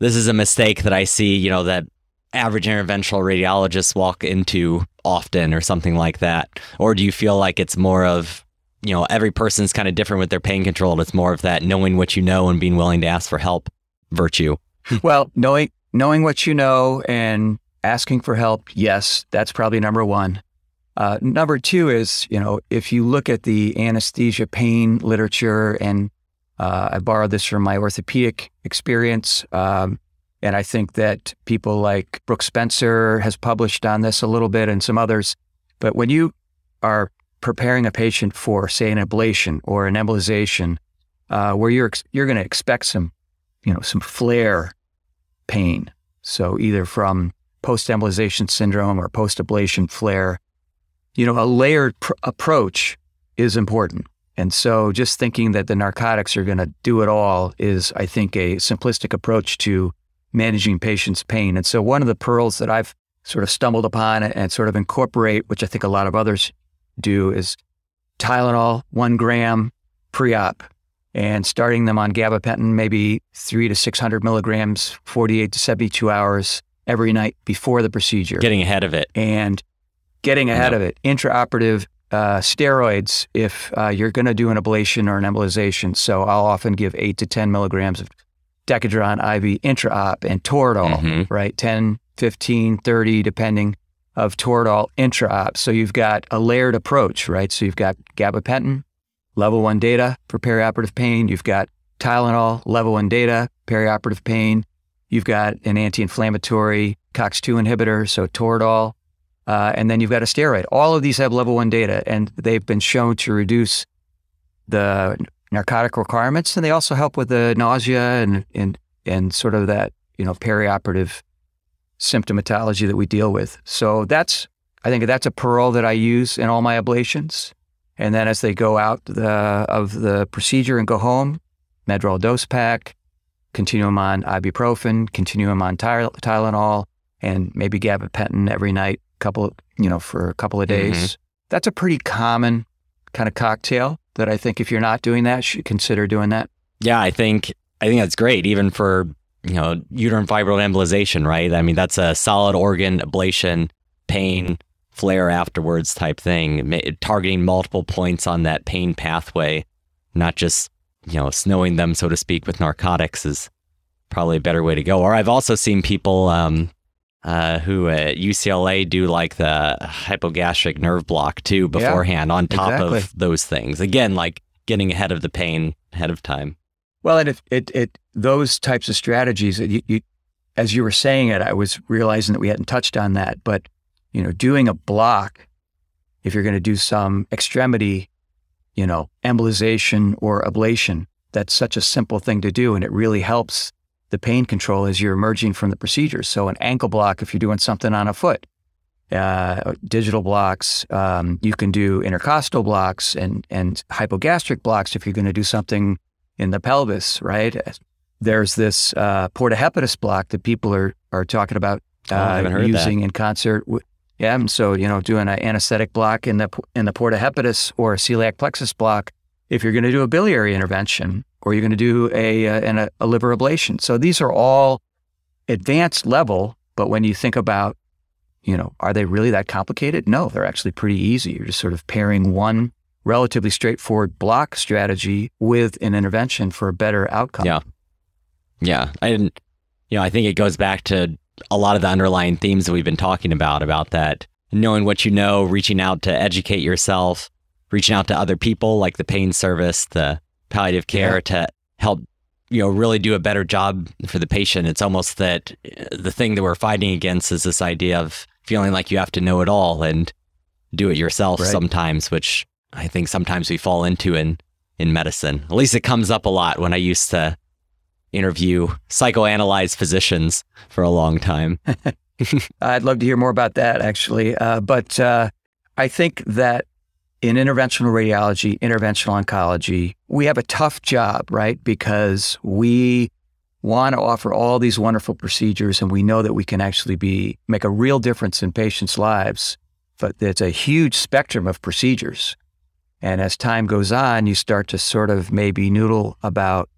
this 0.00 0.16
is 0.16 0.28
a 0.28 0.32
mistake 0.32 0.82
that 0.82 0.92
I 0.92 1.04
see, 1.04 1.36
you 1.36 1.50
know, 1.50 1.64
that 1.64 1.84
average 2.32 2.66
interventional 2.66 3.22
radiologists 3.22 3.94
walk 3.94 4.24
into 4.24 4.84
often 5.04 5.54
or 5.54 5.60
something 5.60 5.96
like 5.96 6.18
that? 6.18 6.60
Or 6.78 6.94
do 6.94 7.04
you 7.04 7.12
feel 7.12 7.38
like 7.38 7.58
it's 7.58 7.76
more 7.76 8.04
of, 8.04 8.44
you 8.82 8.94
know, 8.94 9.04
every 9.04 9.30
person's 9.30 9.72
kind 9.72 9.88
of 9.88 9.94
different 9.94 10.20
with 10.20 10.30
their 10.30 10.40
pain 10.40 10.64
control 10.64 11.00
it's 11.00 11.14
more 11.14 11.32
of 11.32 11.42
that 11.42 11.62
knowing 11.62 11.96
what 11.96 12.16
you 12.16 12.22
know 12.22 12.48
and 12.48 12.60
being 12.60 12.76
willing 12.76 13.00
to 13.02 13.06
ask 13.06 13.28
for 13.28 13.38
help 13.38 13.68
virtue? 14.10 14.56
well, 15.02 15.30
knowing 15.34 15.70
knowing 15.92 16.22
what 16.22 16.46
you 16.46 16.54
know 16.54 17.02
and 17.08 17.58
asking 17.82 18.20
for 18.20 18.34
help, 18.34 18.68
yes, 18.74 19.26
that's 19.30 19.52
probably 19.52 19.80
number 19.80 20.04
one. 20.04 20.42
Uh, 20.96 21.18
number 21.20 21.58
two 21.58 21.88
is, 21.88 22.26
you 22.30 22.38
know, 22.38 22.60
if 22.68 22.92
you 22.92 23.06
look 23.06 23.28
at 23.28 23.44
the 23.44 23.78
anesthesia 23.78 24.46
pain 24.46 24.98
literature, 24.98 25.72
and 25.80 26.10
uh, 26.58 26.90
I 26.92 26.98
borrowed 26.98 27.30
this 27.30 27.44
from 27.44 27.62
my 27.62 27.78
orthopedic 27.78 28.50
experience, 28.64 29.44
um, 29.52 29.98
and 30.42 30.56
I 30.56 30.62
think 30.62 30.94
that 30.94 31.34
people 31.44 31.80
like 31.80 32.22
Brooke 32.26 32.42
Spencer 32.42 33.20
has 33.20 33.36
published 33.36 33.84
on 33.84 34.00
this 34.00 34.22
a 34.22 34.26
little 34.26 34.48
bit, 34.48 34.68
and 34.68 34.82
some 34.82 34.98
others. 34.98 35.36
But 35.78 35.94
when 35.94 36.10
you 36.10 36.32
are 36.82 37.10
preparing 37.40 37.86
a 37.86 37.90
patient 37.90 38.34
for, 38.34 38.68
say, 38.68 38.90
an 38.90 38.98
ablation 38.98 39.60
or 39.64 39.86
an 39.86 39.94
embolization, 39.94 40.76
uh, 41.28 41.52
where 41.52 41.70
you're 41.70 41.90
you're 42.12 42.26
going 42.26 42.38
to 42.38 42.44
expect 42.44 42.86
some, 42.86 43.12
you 43.64 43.72
know, 43.72 43.80
some 43.80 44.00
flare 44.00 44.72
pain. 45.46 45.90
So 46.22 46.58
either 46.58 46.84
from 46.84 47.32
post 47.62 47.88
embolization 47.88 48.50
syndrome 48.50 48.98
or 48.98 49.08
post 49.08 49.38
ablation 49.38 49.90
flare, 49.90 50.38
you 51.14 51.26
know, 51.26 51.42
a 51.42 51.44
layered 51.44 51.98
pr- 52.00 52.12
approach 52.22 52.96
is 53.36 53.56
important. 53.56 54.06
And 54.36 54.52
so 54.52 54.92
just 54.92 55.18
thinking 55.18 55.52
that 55.52 55.66
the 55.66 55.76
narcotics 55.76 56.36
are 56.36 56.44
going 56.44 56.58
to 56.58 56.72
do 56.82 57.02
it 57.02 57.08
all 57.08 57.52
is, 57.58 57.92
I 57.94 58.06
think, 58.06 58.36
a 58.36 58.56
simplistic 58.56 59.12
approach 59.12 59.58
to 59.58 59.92
managing 60.32 60.78
patients' 60.78 61.22
pain. 61.22 61.56
And 61.56 61.66
so 61.66 61.82
one 61.82 62.02
of 62.02 62.08
the 62.08 62.14
pearls 62.14 62.58
that 62.58 62.70
I've 62.70 62.94
sort 63.24 63.42
of 63.42 63.50
stumbled 63.50 63.84
upon 63.84 64.22
and 64.22 64.50
sort 64.50 64.68
of 64.68 64.76
incorporate, 64.76 65.48
which 65.48 65.62
I 65.62 65.66
think 65.66 65.84
a 65.84 65.88
lot 65.88 66.06
of 66.06 66.14
others 66.14 66.52
do, 67.00 67.30
is 67.30 67.56
Tylenol, 68.18 68.82
one 68.90 69.16
gram 69.16 69.72
pre 70.12 70.34
op, 70.34 70.62
and 71.14 71.44
starting 71.44 71.84
them 71.84 71.98
on 71.98 72.12
gabapentin, 72.12 72.74
maybe 72.74 73.22
three 73.34 73.68
to 73.68 73.74
600 73.74 74.22
milligrams, 74.22 74.98
48 75.04 75.52
to 75.52 75.58
72 75.58 76.10
hours 76.10 76.62
every 76.86 77.12
night 77.12 77.36
before 77.44 77.82
the 77.82 77.90
procedure. 77.90 78.38
Getting 78.38 78.62
ahead 78.62 78.84
of 78.84 78.94
it. 78.94 79.10
And 79.14 79.62
getting 80.22 80.50
ahead 80.50 80.74
of 80.74 80.82
it. 80.82 80.98
Intraoperative 81.04 81.86
uh, 82.10 82.38
steroids 82.38 83.26
if 83.34 83.72
uh, 83.76 83.88
you're 83.88 84.10
going 84.10 84.26
to 84.26 84.34
do 84.34 84.50
an 84.50 84.56
ablation 84.56 85.08
or 85.08 85.16
an 85.16 85.24
embolization. 85.24 85.96
So 85.96 86.22
I'll 86.22 86.46
often 86.46 86.74
give 86.74 86.94
eight 86.98 87.16
to 87.18 87.26
10 87.26 87.50
milligrams 87.50 88.00
of 88.00 88.08
Decadron 88.70 89.18
IV 89.18 89.60
intraop 89.62 90.24
and 90.24 90.42
Toradol, 90.44 91.00
Mhm. 91.00 91.26
right? 91.28 91.56
10, 91.56 91.98
15, 92.16 92.78
30, 92.78 93.22
depending 93.22 93.74
of 94.14 94.36
Toradol 94.36 94.86
intraop. 94.96 95.56
So 95.56 95.70
you've 95.72 95.92
got 95.92 96.24
a 96.30 96.38
layered 96.38 96.76
approach, 96.76 97.28
right? 97.28 97.50
So 97.50 97.64
you've 97.64 97.74
got 97.76 97.96
gabapentin, 98.16 98.84
level 99.34 99.62
one 99.62 99.78
data 99.80 100.16
for 100.28 100.38
perioperative 100.38 100.94
pain. 100.94 101.26
You've 101.28 101.42
got 101.44 101.68
Tylenol, 101.98 102.62
level 102.64 102.92
one 102.92 103.08
data, 103.08 103.48
perioperative 103.66 104.22
pain. 104.24 104.64
You've 105.08 105.24
got 105.24 105.54
an 105.64 105.76
anti-inflammatory 105.76 106.96
COX-2 107.12 107.56
inhibitor, 107.60 108.08
so 108.08 108.28
Toradol, 108.28 108.92
uh, 109.48 109.72
and 109.74 109.90
then 109.90 110.00
you've 110.00 110.10
got 110.10 110.22
a 110.22 110.26
steroid. 110.26 110.64
All 110.70 110.94
of 110.94 111.02
these 111.02 111.18
have 111.18 111.32
level 111.32 111.56
one 111.56 111.70
data, 111.70 112.04
and 112.06 112.30
they've 112.36 112.64
been 112.64 112.78
shown 112.80 113.16
to 113.16 113.32
reduce 113.32 113.84
the 114.68 115.16
narcotic 115.50 115.96
requirements, 115.96 116.56
and 116.56 116.64
they 116.64 116.70
also 116.70 116.94
help 116.94 117.16
with 117.16 117.28
the 117.28 117.54
nausea 117.56 118.22
and 118.22 118.44
and 118.54 118.78
and 119.06 119.34
sort 119.34 119.54
of 119.54 119.66
that 119.66 119.92
you 120.18 120.24
know 120.24 120.34
perioperative 120.34 121.22
symptomatology 121.98 122.86
that 122.86 122.96
we 122.96 123.06
deal 123.06 123.32
with. 123.32 123.58
So 123.64 124.04
that's 124.04 124.48
I 124.84 124.90
think 124.90 125.06
that's 125.06 125.26
a 125.26 125.30
pearl 125.30 125.72
that 125.72 125.84
I 125.84 125.92
use 125.92 126.38
in 126.38 126.48
all 126.48 126.62
my 126.62 126.80
ablations. 126.80 127.52
And 127.98 128.14
then 128.14 128.28
as 128.28 128.40
they 128.40 128.54
go 128.54 128.78
out 128.78 129.04
the, 129.04 129.28
of 129.28 130.00
the 130.00 130.26
procedure 130.28 130.78
and 130.78 130.88
go 130.88 130.96
home, 130.96 131.38
Medrol 131.86 132.18
dose 132.18 132.46
pack, 132.46 132.96
continue 133.52 133.84
them 133.84 133.98
on 133.98 134.22
ibuprofen, 134.22 135.12
continue 135.12 135.46
them 135.46 135.60
on 135.60 135.76
Ty- 135.76 136.08
Tylenol, 136.22 136.86
and 137.20 137.52
maybe 137.54 137.78
gabapentin 137.78 138.48
every 138.50 138.72
night, 138.72 139.00
couple 139.18 139.54
you 139.78 139.90
know 139.90 139.98
for 139.98 140.30
a 140.30 140.34
couple 140.34 140.62
of 140.62 140.68
mm-hmm. 140.68 140.92
days. 140.92 141.18
That's 141.50 141.66
a 141.66 141.72
pretty 141.72 141.98
common 141.98 142.64
kind 143.12 143.28
of 143.28 143.34
cocktail 143.34 143.98
that 144.14 144.28
I 144.28 144.36
think 144.36 144.60
if 144.60 144.70
you're 144.70 144.80
not 144.80 145.02
doing 145.02 145.24
that, 145.24 145.44
should 145.44 145.64
consider 145.64 146.06
doing 146.06 146.30
that. 146.30 146.50
Yeah, 146.80 147.00
I 147.00 147.10
think 147.10 147.52
I 147.80 147.86
think 147.86 148.00
that's 148.00 148.16
great, 148.16 148.46
even 148.46 148.70
for 148.70 149.08
you 149.42 149.54
know 149.54 149.82
uterine 149.90 150.26
fibroid 150.26 150.60
embolization, 150.60 151.26
right? 151.26 151.52
I 151.52 151.62
mean, 151.62 151.74
that's 151.76 151.98
a 151.98 152.14
solid 152.14 152.54
organ 152.54 153.00
ablation, 153.00 153.70
pain 154.06 154.58
flare 154.90 155.30
afterwards 155.30 155.94
type 155.94 156.20
thing, 156.20 156.80
targeting 157.00 157.44
multiple 157.44 157.84
points 157.84 158.26
on 158.26 158.42
that 158.42 158.64
pain 158.66 158.94
pathway, 158.94 159.64
not 160.14 160.36
just 160.36 160.70
you 161.06 161.18
know 161.18 161.30
snowing 161.30 161.76
them, 161.76 161.94
so 161.94 162.08
to 162.08 162.16
speak, 162.16 162.46
with 162.46 162.60
narcotics 162.60 163.24
is 163.24 163.50
probably 164.10 164.36
a 164.36 164.40
better 164.40 164.62
way 164.62 164.74
to 164.74 164.82
go. 164.82 165.00
Or 165.00 165.14
I've 165.14 165.28
also 165.28 165.54
seen 165.54 165.82
people 165.82 166.28
um, 166.28 166.70
uh, 167.24 167.58
who 167.58 167.88
at 167.88 168.16
UCLA 168.16 168.88
do 168.88 169.06
like 169.06 169.36
the 169.36 169.76
hypogastric 169.82 170.78
nerve 170.78 171.06
block 171.06 171.42
too 171.42 171.68
beforehand 171.68 172.32
on 172.32 172.48
top 172.48 172.72
exactly. 172.72 172.98
of 172.98 173.12
those 173.16 173.44
things. 173.44 173.80
Again, 173.80 174.14
like 174.14 174.42
getting 174.66 174.90
ahead 174.90 175.12
of 175.12 175.20
the 175.20 175.28
pain 175.28 175.74
ahead 175.92 176.10
of 176.10 176.22
time. 176.22 176.56
Well, 177.02 177.18
and 177.18 177.28
if 177.28 177.42
it, 177.50 177.70
it 177.74 177.98
those 178.14 178.58
types 178.58 178.88
of 178.88 178.96
strategies, 178.96 179.58
you, 179.58 179.82
you, 179.86 180.00
as 180.56 180.74
you 180.74 180.82
were 180.82 180.90
saying 180.90 181.28
it, 181.28 181.42
I 181.42 181.52
was 181.52 181.80
realizing 181.88 182.32
that 182.32 182.40
we 182.40 182.48
hadn't 182.48 182.66
touched 182.66 182.96
on 182.96 183.14
that. 183.14 183.42
But 183.44 183.68
you 184.12 184.22
know, 184.22 184.32
doing 184.32 184.68
a 184.68 184.74
block, 184.74 185.46
if 186.22 186.34
you're 186.34 186.42
going 186.42 186.54
to 186.54 186.60
do 186.60 186.76
some 186.76 187.26
extremity, 187.32 188.10
you 188.74 188.86
know, 188.86 189.08
embolization 189.24 190.14
or 190.18 190.42
ablation, 190.42 191.06
that's 191.32 191.52
such 191.52 191.76
a 191.76 191.80
simple 191.80 192.18
thing 192.18 192.40
to 192.40 192.52
do, 192.52 192.74
and 192.74 192.84
it 192.84 192.92
really 192.92 193.20
helps 193.20 193.72
the 194.10 194.18
pain 194.18 194.44
control 194.44 194.84
as 194.86 195.00
you're 195.00 195.12
emerging 195.14 195.52
from 195.54 195.70
the 195.70 195.76
procedure. 195.76 196.22
So 196.22 196.48
an 196.48 196.56
ankle 196.60 196.88
block, 196.88 197.22
if 197.22 197.32
you're 197.32 197.38
doing 197.38 197.58
something 197.58 197.94
on 197.94 198.08
a 198.08 198.12
foot, 198.12 198.46
uh, 199.12 199.72
digital 199.84 200.22
blocks, 200.22 200.86
um, 200.90 201.38
you 201.42 201.52
can 201.54 201.70
do 201.72 202.00
intercostal 202.02 202.62
blocks 202.62 203.16
and 203.16 203.46
and 203.50 203.82
hypogastric 203.90 204.62
blocks 204.62 204.94
if 204.94 205.04
you're 205.06 205.12
going 205.12 205.24
to 205.26 205.32
do 205.32 205.42
something 205.42 205.98
in 206.38 206.50
the 206.50 206.60
pelvis, 206.60 207.20
right? 207.22 207.56
There's 208.20 208.54
this 208.54 208.92
uh, 208.94 209.28
porta 209.30 209.56
hepatis 209.56 209.98
block 209.98 210.28
that 210.28 210.42
people 210.42 210.74
are 210.74 210.94
are 211.12 211.24
talking 211.24 211.56
about 211.56 211.82
Oh, 212.10 212.16
uh, 212.16 212.42
that. 212.42 212.66
using 212.66 213.00
in 213.00 213.10
concert. 213.10 213.68
With, 213.68 213.82
yeah, 214.18 214.34
and 214.34 214.50
so 214.50 214.74
you 214.74 214.88
know, 214.88 215.00
doing 215.00 215.28
an 215.28 215.42
anesthetic 215.42 215.92
block 215.92 216.26
in 216.26 216.36
the 216.38 216.48
in 216.74 216.84
the 216.84 216.92
porta 216.92 217.16
hepatis 217.16 217.72
or 217.76 217.94
a 217.94 217.96
celiac 217.96 218.36
plexus 218.36 218.72
block 218.72 219.12
if 219.50 219.62
you're 219.62 219.72
going 219.72 219.84
to 219.84 219.90
do 219.90 220.02
a 220.02 220.08
biliary 220.08 220.54
intervention 220.54 221.24
or 221.42 221.52
you're 221.52 221.60
going 221.60 221.70
to 221.70 221.76
do 221.76 222.10
a, 222.14 222.46
uh, 222.48 222.84
a, 222.84 222.88
a 223.00 223.06
liver 223.06 223.36
ablation. 223.36 223.80
So 223.80 223.98
these 223.98 224.20
are 224.20 224.32
all 224.32 224.80
advanced 225.48 226.06
level, 226.06 226.56
but 226.76 226.88
when 226.88 227.04
you 227.04 227.14
think 227.14 227.36
about, 227.36 227.76
you 228.42 228.56
know, 228.56 228.72
are 228.80 228.92
they 228.92 229.04
really 229.04 229.30
that 229.32 229.48
complicated? 229.48 230.08
No, 230.08 230.28
they're 230.28 230.46
actually 230.46 230.70
pretty 230.70 230.98
easy. 230.98 231.32
You're 231.32 231.46
just 231.46 231.58
sort 231.58 231.72
of 231.72 231.86
pairing 231.86 232.32
one 232.32 232.72
relatively 233.04 233.50
straightforward 233.50 234.18
block 234.18 234.54
strategy 234.54 235.30
with 235.40 235.76
an 235.82 235.94
intervention 235.94 236.50
for 236.50 236.68
a 236.68 236.72
better 236.72 237.10
outcome. 237.12 237.46
Yeah. 237.46 237.60
Yeah. 238.60 238.92
And, 239.02 239.32
you 239.88 239.98
know, 239.98 240.02
I 240.02 240.10
think 240.10 240.26
it 240.26 240.34
goes 240.34 240.56
back 240.56 240.84
to 240.84 241.18
a 241.50 241.58
lot 241.58 241.76
of 241.76 241.82
the 241.82 241.88
underlying 241.88 242.36
themes 242.36 242.66
that 242.66 242.72
we've 242.72 242.84
been 242.84 242.96
talking 242.96 243.32
about, 243.32 243.62
about 243.62 243.90
that 243.90 244.26
knowing 244.52 244.84
what 244.84 245.04
you 245.04 245.10
know, 245.10 245.44
reaching 245.44 245.80
out 245.80 246.02
to 246.02 246.12
educate 246.12 246.60
yourself, 246.60 247.30
reaching 247.70 247.94
out 247.94 248.08
to 248.08 248.18
other 248.18 248.36
people 248.36 248.78
like 248.78 248.96
the 248.96 249.04
pain 249.04 249.32
service, 249.32 249.86
the 249.86 250.20
palliative 250.48 250.86
care 250.86 251.16
yeah. 251.16 251.20
to 251.20 251.46
help 251.78 252.00
you 252.50 252.60
know 252.60 252.68
really 252.68 252.98
do 252.98 253.14
a 253.14 253.18
better 253.18 253.44
job 253.44 253.88
for 254.06 254.18
the 254.18 254.26
patient 254.26 254.68
it's 254.68 254.82
almost 254.82 255.16
that 255.16 255.52
uh, 255.78 255.84
the 255.92 256.12
thing 256.12 256.34
that 256.34 256.42
we're 256.42 256.54
fighting 256.54 256.90
against 256.90 257.32
is 257.32 257.44
this 257.44 257.62
idea 257.62 257.98
of 257.98 258.26
feeling 258.42 258.72
like 258.72 258.90
you 258.90 258.98
have 258.98 259.12
to 259.12 259.20
know 259.20 259.40
it 259.40 259.48
all 259.48 259.82
and 259.82 260.12
do 260.74 260.90
it 260.90 260.96
yourself 260.96 261.40
right. 261.40 261.48
sometimes 261.48 262.10
which 262.10 262.46
i 262.72 262.86
think 262.86 263.08
sometimes 263.08 263.48
we 263.48 263.56
fall 263.56 263.84
into 263.84 264.14
in 264.14 264.36
in 264.78 264.92
medicine 264.92 265.42
at 265.44 265.56
least 265.56 265.74
it 265.74 265.80
comes 265.80 266.10
up 266.10 266.26
a 266.26 266.28
lot 266.28 266.58
when 266.58 266.72
i 266.72 266.76
used 266.76 267.08
to 267.10 267.36
interview 268.12 268.66
psychoanalyze 268.88 269.76
physicians 269.76 270.44
for 270.68 270.82
a 270.82 270.90
long 270.90 271.18
time 271.18 271.58
i'd 272.60 272.82
love 272.82 272.98
to 272.98 273.06
hear 273.06 273.16
more 273.16 273.30
about 273.30 273.54
that 273.54 273.80
actually 273.80 274.36
uh, 274.36 274.60
but 274.60 274.98
uh, 274.98 275.30
i 275.78 275.86
think 275.86 276.22
that 276.26 276.64
in 277.22 277.36
interventional 277.36 277.92
radiology, 277.92 278.58
interventional 278.60 279.22
oncology, 279.22 279.94
we 280.08 280.26
have 280.26 280.38
a 280.38 280.42
tough 280.42 280.80
job, 280.82 281.30
right? 281.30 281.62
Because 281.62 282.38
we 282.42 283.10
want 283.62 283.94
to 283.94 284.00
offer 284.00 284.32
all 284.32 284.58
these 284.58 284.78
wonderful 284.78 285.14
procedures 285.14 285.82
and 285.82 285.90
we 285.90 286.02
know 286.02 286.22
that 286.22 286.32
we 286.32 286.44
can 286.44 286.60
actually 286.60 286.96
be 286.96 287.38
make 287.46 287.64
a 287.64 287.70
real 287.70 287.98
difference 287.98 288.42
in 288.42 288.52
patients' 288.52 288.96
lives, 288.96 289.58
but 289.98 290.16
it's 290.20 290.40
a 290.40 290.48
huge 290.50 290.94
spectrum 290.94 291.46
of 291.46 291.60
procedures. 291.60 292.36
And 293.02 293.20
as 293.20 293.36
time 293.36 293.66
goes 293.66 293.92
on, 293.92 294.26
you 294.26 294.34
start 294.34 294.68
to 294.68 294.78
sort 294.78 295.10
of 295.10 295.32
maybe 295.32 295.70
noodle 295.70 296.16
about, 296.22 296.68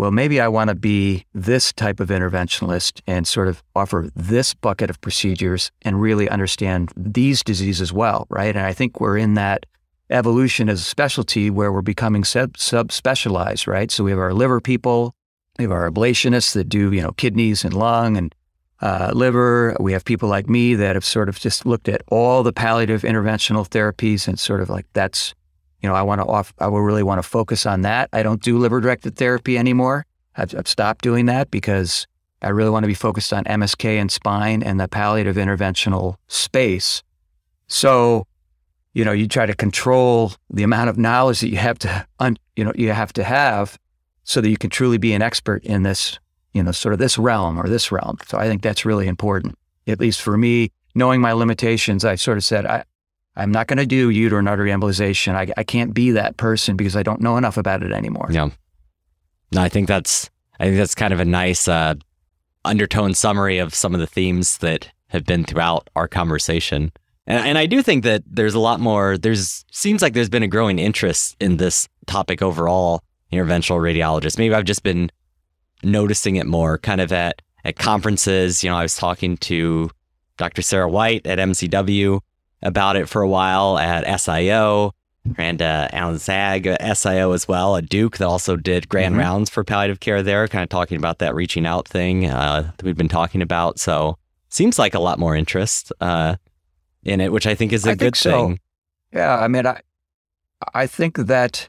well, 0.00 0.10
maybe 0.10 0.40
I 0.40 0.48
want 0.48 0.68
to 0.68 0.74
be 0.74 1.26
this 1.34 1.74
type 1.74 2.00
of 2.00 2.08
interventionalist 2.08 3.02
and 3.06 3.28
sort 3.28 3.48
of 3.48 3.62
offer 3.76 4.08
this 4.16 4.54
bucket 4.54 4.88
of 4.88 4.98
procedures 5.02 5.70
and 5.82 6.00
really 6.00 6.26
understand 6.26 6.90
these 6.96 7.42
diseases 7.42 7.92
well, 7.92 8.26
right? 8.30 8.56
And 8.56 8.64
I 8.64 8.72
think 8.72 8.98
we're 8.98 9.18
in 9.18 9.34
that 9.34 9.66
evolution 10.08 10.70
as 10.70 10.80
a 10.80 10.84
specialty 10.84 11.50
where 11.50 11.70
we're 11.70 11.82
becoming 11.82 12.24
sub 12.24 12.54
subspecialized, 12.54 13.66
right? 13.66 13.90
So 13.90 14.02
we 14.02 14.10
have 14.10 14.18
our 14.18 14.32
liver 14.32 14.58
people, 14.58 15.14
we 15.58 15.64
have 15.64 15.70
our 15.70 15.90
ablationists 15.90 16.54
that 16.54 16.70
do, 16.70 16.90
you 16.90 17.02
know, 17.02 17.12
kidneys 17.12 17.62
and 17.62 17.74
lung 17.74 18.16
and 18.16 18.34
uh, 18.80 19.12
liver. 19.14 19.76
We 19.80 19.92
have 19.92 20.06
people 20.06 20.30
like 20.30 20.48
me 20.48 20.76
that 20.76 20.96
have 20.96 21.04
sort 21.04 21.28
of 21.28 21.38
just 21.38 21.66
looked 21.66 21.90
at 21.90 22.00
all 22.08 22.42
the 22.42 22.54
palliative 22.54 23.02
interventional 23.02 23.68
therapies 23.68 24.26
and 24.26 24.40
sort 24.40 24.62
of 24.62 24.70
like 24.70 24.86
that's, 24.94 25.34
you 25.82 25.88
know, 25.88 25.94
I 25.94 26.02
want 26.02 26.20
to 26.20 26.26
off, 26.26 26.52
I 26.58 26.68
will 26.68 26.82
really 26.82 27.02
want 27.02 27.22
to 27.22 27.28
focus 27.28 27.66
on 27.66 27.82
that. 27.82 28.08
I 28.12 28.22
don't 28.22 28.42
do 28.42 28.58
liver 28.58 28.80
directed 28.80 29.16
therapy 29.16 29.56
anymore. 29.58 30.06
I've, 30.36 30.54
I've 30.56 30.68
stopped 30.68 31.02
doing 31.02 31.26
that 31.26 31.50
because 31.50 32.06
I 32.42 32.48
really 32.48 32.70
want 32.70 32.84
to 32.84 32.88
be 32.88 32.94
focused 32.94 33.32
on 33.32 33.44
MSK 33.44 34.00
and 34.00 34.10
spine 34.10 34.62
and 34.62 34.80
the 34.80 34.88
palliative 34.88 35.36
interventional 35.36 36.16
space. 36.28 37.02
So 37.66 38.26
you 38.92 39.04
know, 39.04 39.12
you 39.12 39.28
try 39.28 39.46
to 39.46 39.54
control 39.54 40.32
the 40.50 40.62
amount 40.62 40.90
of 40.90 40.98
knowledge 40.98 41.40
that 41.40 41.48
you 41.48 41.58
have 41.58 41.78
to, 41.80 42.06
un, 42.18 42.36
you 42.56 42.64
know, 42.64 42.72
you 42.74 42.92
have 42.92 43.12
to 43.14 43.24
have 43.24 43.78
so 44.24 44.40
that 44.40 44.50
you 44.50 44.56
can 44.56 44.70
truly 44.70 44.98
be 44.98 45.12
an 45.12 45.22
expert 45.22 45.64
in 45.64 45.82
this, 45.82 46.18
you 46.52 46.62
know, 46.62 46.72
sort 46.72 46.92
of 46.92 46.98
this 46.98 47.16
realm 47.16 47.58
or 47.58 47.68
this 47.68 47.92
realm. 47.92 48.18
So 48.26 48.38
I 48.38 48.48
think 48.48 48.62
that's 48.62 48.84
really 48.84 49.06
important. 49.06 49.56
At 49.86 50.00
least 50.00 50.20
for 50.20 50.36
me, 50.36 50.72
knowing 50.94 51.20
my 51.20 51.32
limitations, 51.32 52.04
I 52.04 52.16
sort 52.16 52.36
of 52.36 52.44
said, 52.44 52.66
I, 52.66 52.84
I'm 53.36 53.52
not 53.52 53.68
going 53.68 53.78
to 53.78 53.86
do 53.86 54.10
uterine 54.10 54.48
artery 54.48 54.70
embolization. 54.70 55.34
I, 55.34 55.52
I 55.56 55.64
can't 55.64 55.94
be 55.94 56.10
that 56.12 56.36
person 56.36 56.76
because 56.76 56.96
I 56.96 57.02
don't 57.02 57.20
know 57.20 57.36
enough 57.36 57.56
about 57.56 57.82
it 57.82 57.92
anymore. 57.92 58.28
Yeah. 58.30 58.50
No, 59.52 59.62
I 59.62 59.68
think 59.68 59.88
that's, 59.88 60.30
I 60.58 60.64
think 60.64 60.76
that's 60.76 60.94
kind 60.94 61.12
of 61.12 61.20
a 61.20 61.24
nice 61.24 61.68
uh, 61.68 61.94
undertone 62.64 63.14
summary 63.14 63.58
of 63.58 63.74
some 63.74 63.94
of 63.94 64.00
the 64.00 64.06
themes 64.06 64.58
that 64.58 64.90
have 65.08 65.24
been 65.24 65.44
throughout 65.44 65.88
our 65.96 66.08
conversation. 66.08 66.92
And, 67.26 67.48
and 67.48 67.58
I 67.58 67.66
do 67.66 67.82
think 67.82 68.04
that 68.04 68.22
there's 68.26 68.54
a 68.54 68.60
lot 68.60 68.80
more, 68.80 69.16
there's, 69.16 69.64
seems 69.70 70.02
like 70.02 70.12
there's 70.12 70.28
been 70.28 70.42
a 70.42 70.48
growing 70.48 70.78
interest 70.78 71.36
in 71.40 71.56
this 71.56 71.88
topic 72.06 72.42
overall, 72.42 73.02
interventional 73.32 73.80
radiologists. 73.80 74.38
Maybe 74.38 74.54
I've 74.54 74.64
just 74.64 74.82
been 74.82 75.10
noticing 75.82 76.36
it 76.36 76.46
more 76.46 76.78
kind 76.78 77.00
of 77.00 77.12
at, 77.12 77.42
at 77.64 77.76
conferences. 77.76 78.62
You 78.62 78.70
know, 78.70 78.76
I 78.76 78.82
was 78.82 78.96
talking 78.96 79.36
to 79.38 79.90
Dr. 80.36 80.62
Sarah 80.62 80.88
White 80.88 81.26
at 81.26 81.38
MCW 81.38 82.20
about 82.62 82.96
it 82.96 83.08
for 83.08 83.22
a 83.22 83.28
while 83.28 83.78
at 83.78 84.04
SIO 84.04 84.92
and 85.36 85.60
uh, 85.60 85.88
Alan 85.92 86.18
Zag 86.18 86.66
at 86.66 86.80
SIO 86.80 87.34
as 87.34 87.46
well 87.46 87.76
at 87.76 87.88
Duke 87.88 88.18
that 88.18 88.26
also 88.26 88.56
did 88.56 88.88
grand 88.88 89.12
mm-hmm. 89.12 89.20
rounds 89.20 89.50
for 89.50 89.64
palliative 89.64 90.00
care 90.00 90.22
there, 90.22 90.48
kind 90.48 90.62
of 90.62 90.68
talking 90.68 90.96
about 90.96 91.18
that 91.18 91.34
reaching 91.34 91.66
out 91.66 91.86
thing 91.86 92.26
uh, 92.26 92.72
that 92.76 92.84
we've 92.84 92.96
been 92.96 93.08
talking 93.08 93.42
about. 93.42 93.78
So 93.78 94.16
seems 94.48 94.78
like 94.78 94.94
a 94.94 95.00
lot 95.00 95.18
more 95.18 95.36
interest. 95.36 95.92
Uh, 96.00 96.36
in 97.04 97.20
it, 97.20 97.32
which 97.32 97.46
I 97.46 97.54
think 97.54 97.72
is 97.72 97.86
a 97.86 97.90
I 97.90 97.94
good 97.94 98.16
so. 98.16 98.30
thing. 98.30 98.60
Yeah, 99.12 99.36
I 99.36 99.48
mean, 99.48 99.66
I 99.66 99.80
I 100.74 100.86
think 100.86 101.16
that 101.16 101.68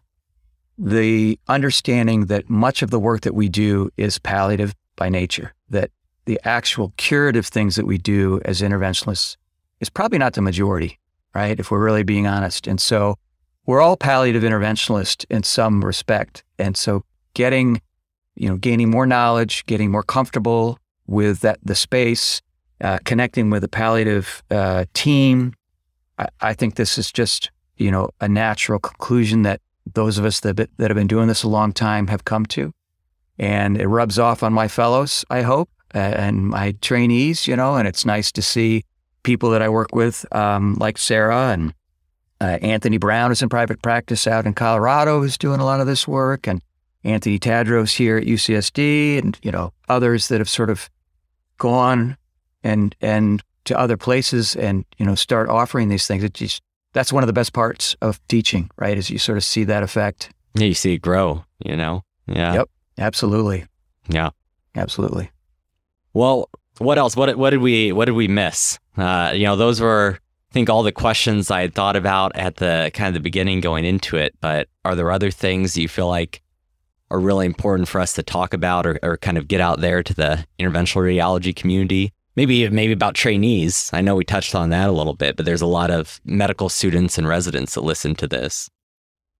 the 0.77 1.39
understanding 1.47 2.25
that 2.25 2.49
much 2.49 2.81
of 2.81 2.89
the 2.89 2.99
work 2.99 3.21
that 3.21 3.35
we 3.35 3.49
do 3.49 3.89
is 3.97 4.19
palliative 4.19 4.75
by 4.95 5.09
nature, 5.09 5.53
that 5.69 5.91
the 6.25 6.39
actual 6.43 6.93
curative 6.97 7.45
things 7.45 7.75
that 7.75 7.85
we 7.85 7.97
do 7.97 8.41
as 8.45 8.61
interventionalists 8.61 9.37
is 9.81 9.89
probably 9.89 10.19
not 10.19 10.33
the 10.33 10.41
majority, 10.41 10.99
right? 11.35 11.59
If 11.59 11.71
we're 11.71 11.83
really 11.83 12.03
being 12.03 12.27
honest. 12.27 12.67
And 12.67 12.79
so 12.79 13.17
we're 13.65 13.81
all 13.81 13.97
palliative 13.97 14.43
interventionists 14.43 15.25
in 15.29 15.43
some 15.43 15.83
respect. 15.83 16.43
And 16.57 16.77
so 16.77 17.03
getting, 17.33 17.81
you 18.35 18.47
know, 18.47 18.55
gaining 18.55 18.89
more 18.89 19.05
knowledge, 19.05 19.65
getting 19.65 19.91
more 19.91 20.03
comfortable 20.03 20.77
with 21.07 21.41
that 21.41 21.59
the 21.63 21.75
space, 21.75 22.41
uh, 22.79 22.99
connecting 23.03 23.49
with 23.49 23.63
a 23.63 23.67
palliative 23.67 24.41
uh, 24.49 24.85
team. 24.93 25.53
I, 26.17 26.27
I, 26.39 26.53
think 26.53 26.75
this 26.75 26.97
is 26.97 27.11
just 27.11 27.51
you 27.77 27.91
know 27.91 28.09
a 28.21 28.27
natural 28.27 28.79
conclusion 28.79 29.41
that 29.43 29.61
those 29.93 30.17
of 30.17 30.25
us 30.25 30.39
that 30.41 30.55
that 30.55 30.89
have 30.89 30.95
been 30.95 31.07
doing 31.07 31.27
this 31.27 31.43
a 31.43 31.49
long 31.49 31.73
time 31.73 32.07
have 32.07 32.23
come 32.23 32.45
to, 32.47 32.71
and 33.37 33.79
it 33.79 33.87
rubs 33.87 34.17
off 34.17 34.41
on 34.41 34.53
my 34.53 34.67
fellows. 34.67 35.25
I 35.29 35.41
hope 35.41 35.69
and 35.91 36.47
my 36.47 36.73
trainees. 36.81 37.47
You 37.47 37.55
know, 37.55 37.75
and 37.75 37.87
it's 37.87 38.05
nice 38.05 38.31
to 38.31 38.41
see 38.41 38.85
people 39.23 39.51
that 39.51 39.61
I 39.61 39.69
work 39.69 39.93
with, 39.93 40.25
um, 40.33 40.75
like 40.75 40.97
Sarah 40.97 41.51
and 41.51 41.73
uh, 42.39 42.57
Anthony 42.61 42.97
Brown 42.97 43.31
is 43.31 43.41
in 43.41 43.49
private 43.49 43.81
practice 43.81 44.25
out 44.25 44.45
in 44.45 44.53
Colorado, 44.53 45.21
who's 45.21 45.37
doing 45.37 45.59
a 45.59 45.65
lot 45.65 45.79
of 45.79 45.87
this 45.87 46.07
work, 46.07 46.47
and 46.47 46.61
Anthony 47.03 47.39
Tadros 47.39 47.95
here 47.95 48.17
at 48.17 48.25
UCSD, 48.25 49.19
and 49.19 49.37
you 49.43 49.51
know 49.51 49.73
others 49.89 50.27
that 50.29 50.39
have 50.39 50.49
sort 50.49 50.69
of 50.69 50.89
gone 51.57 52.17
and 52.63 52.95
and 53.01 53.43
to 53.65 53.77
other 53.77 53.97
places 53.97 54.55
and 54.55 54.85
you 54.97 55.05
know 55.05 55.15
start 55.15 55.49
offering 55.49 55.89
these 55.89 56.07
things. 56.07 56.23
It 56.23 56.33
just 56.33 56.61
that's 56.93 57.13
one 57.13 57.23
of 57.23 57.27
the 57.27 57.33
best 57.33 57.53
parts 57.53 57.95
of 58.01 58.19
teaching, 58.27 58.69
right? 58.77 58.97
Is 58.97 59.09
you 59.09 59.19
sort 59.19 59.37
of 59.37 59.43
see 59.43 59.63
that 59.65 59.83
effect. 59.83 60.31
Yeah, 60.55 60.65
you 60.65 60.73
see 60.73 60.93
it 60.93 61.01
grow. 61.01 61.45
You 61.63 61.77
know. 61.77 62.03
Yeah. 62.27 62.53
Yep. 62.53 62.69
Absolutely. 62.97 63.65
Yeah. 64.07 64.31
Absolutely. 64.75 65.29
Well, 66.13 66.49
what 66.81 66.97
else? 66.97 67.15
What 67.15 67.37
what 67.37 67.51
did 67.51 67.61
we 67.61 67.91
what 67.91 68.05
did 68.05 68.13
we 68.13 68.27
miss? 68.27 68.79
Uh, 68.97 69.31
you 69.33 69.43
know, 69.43 69.55
those 69.55 69.79
were 69.79 70.19
I 70.51 70.53
think 70.53 70.69
all 70.69 70.83
the 70.83 70.91
questions 70.91 71.49
I 71.49 71.61
had 71.61 71.73
thought 71.73 71.95
about 71.95 72.35
at 72.35 72.57
the 72.57 72.91
kind 72.93 73.07
of 73.07 73.13
the 73.13 73.19
beginning 73.19 73.61
going 73.61 73.85
into 73.85 74.17
it. 74.17 74.35
But 74.41 74.67
are 74.83 74.95
there 74.95 75.11
other 75.11 75.31
things 75.31 75.77
you 75.77 75.87
feel 75.87 76.07
like 76.07 76.41
are 77.09 77.19
really 77.19 77.45
important 77.45 77.87
for 77.87 77.99
us 77.99 78.13
to 78.13 78.23
talk 78.23 78.53
about 78.53 78.85
or, 78.85 78.99
or 79.03 79.17
kind 79.17 79.37
of 79.37 79.47
get 79.47 79.61
out 79.61 79.81
there 79.81 80.01
to 80.03 80.13
the 80.13 80.45
interventional 80.59 81.03
radiology 81.03 81.55
community? 81.55 82.13
maybe 82.35 82.69
maybe 82.69 82.93
about 82.93 83.15
trainees. 83.15 83.89
I 83.93 84.01
know 84.01 84.15
we 84.15 84.25
touched 84.25 84.55
on 84.55 84.69
that 84.69 84.89
a 84.89 84.93
little 84.93 85.13
bit, 85.13 85.35
but 85.35 85.45
there's 85.45 85.61
a 85.61 85.67
lot 85.67 85.91
of 85.91 86.19
medical 86.23 86.69
students 86.69 87.17
and 87.17 87.27
residents 87.27 87.75
that 87.75 87.81
listen 87.81 88.15
to 88.15 88.27
this. 88.27 88.69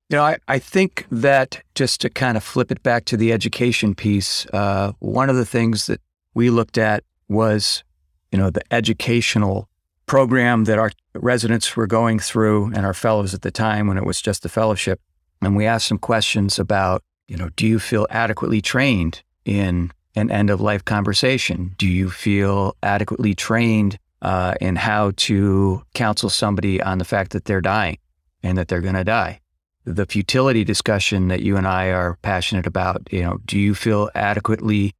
You 0.10 0.18
know, 0.18 0.24
I, 0.24 0.38
I 0.48 0.60
think 0.60 1.06
that 1.10 1.64
just 1.74 2.02
to 2.02 2.10
kind 2.10 2.36
of 2.36 2.44
flip 2.44 2.72
it 2.72 2.84
back 2.84 3.06
to 3.06 3.18
the 3.18 3.32
education 3.32 3.96
piece, 3.96 4.46
uh, 4.48 4.92
one 5.00 5.30
of 5.30 5.38
the 5.38 5.46
things 5.46 5.88
that 5.88 6.02
we 6.34 6.50
looked 6.50 6.78
at 6.78 7.04
was, 7.32 7.84
you 8.32 8.38
know, 8.38 8.50
the 8.50 8.62
educational 8.72 9.70
program 10.06 10.66
that 10.66 10.78
our 10.78 10.92
residents 11.16 11.76
were 11.76 11.88
going 11.88 12.20
through 12.20 12.66
and 12.74 12.86
our 12.86 12.94
fellows 12.94 13.34
at 13.34 13.42
the 13.42 13.52
time 13.52 13.88
when 13.88 13.98
it 13.98 14.06
was 14.06 14.22
just 14.22 14.46
a 14.46 14.50
fellowship. 14.50 15.00
And 15.42 15.56
we 15.56 15.66
asked 15.66 15.88
some 15.88 15.98
questions 15.98 16.60
about, 16.60 17.04
you 17.28 17.38
know, 17.38 17.50
do 17.56 17.66
you 17.66 17.80
feel 17.80 18.06
adequately 18.10 18.62
trained 18.62 19.24
in 19.46 19.92
an 20.16 20.30
end 20.30 20.50
of 20.50 20.60
life 20.60 20.84
conversation? 20.84 21.74
Do 21.78 21.88
you 21.88 22.10
feel 22.10 22.76
adequately 22.84 23.34
trained 23.34 23.98
uh, 24.22 24.56
in 24.60 24.76
how 24.76 25.14
to 25.16 25.84
counsel 25.94 26.30
somebody 26.30 26.82
on 26.82 26.98
the 26.98 27.06
fact 27.06 27.32
that 27.32 27.46
they're 27.46 27.62
dying 27.62 27.98
and 28.44 28.58
that 28.58 28.68
they're 28.68 28.82
going 28.82 28.96
to 28.96 29.04
die? 29.04 29.40
the 29.86 30.06
futility 30.06 30.64
discussion 30.64 31.28
that 31.30 31.42
you 31.42 31.58
and 31.58 31.68
I 31.68 31.88
are 31.88 32.18
passionate 32.22 32.68
about. 32.68 33.02
You 33.12 33.24
know, 33.24 33.40
do 33.46 33.58
you 33.58 33.74
feel 33.74 34.10
adequately 34.14 34.94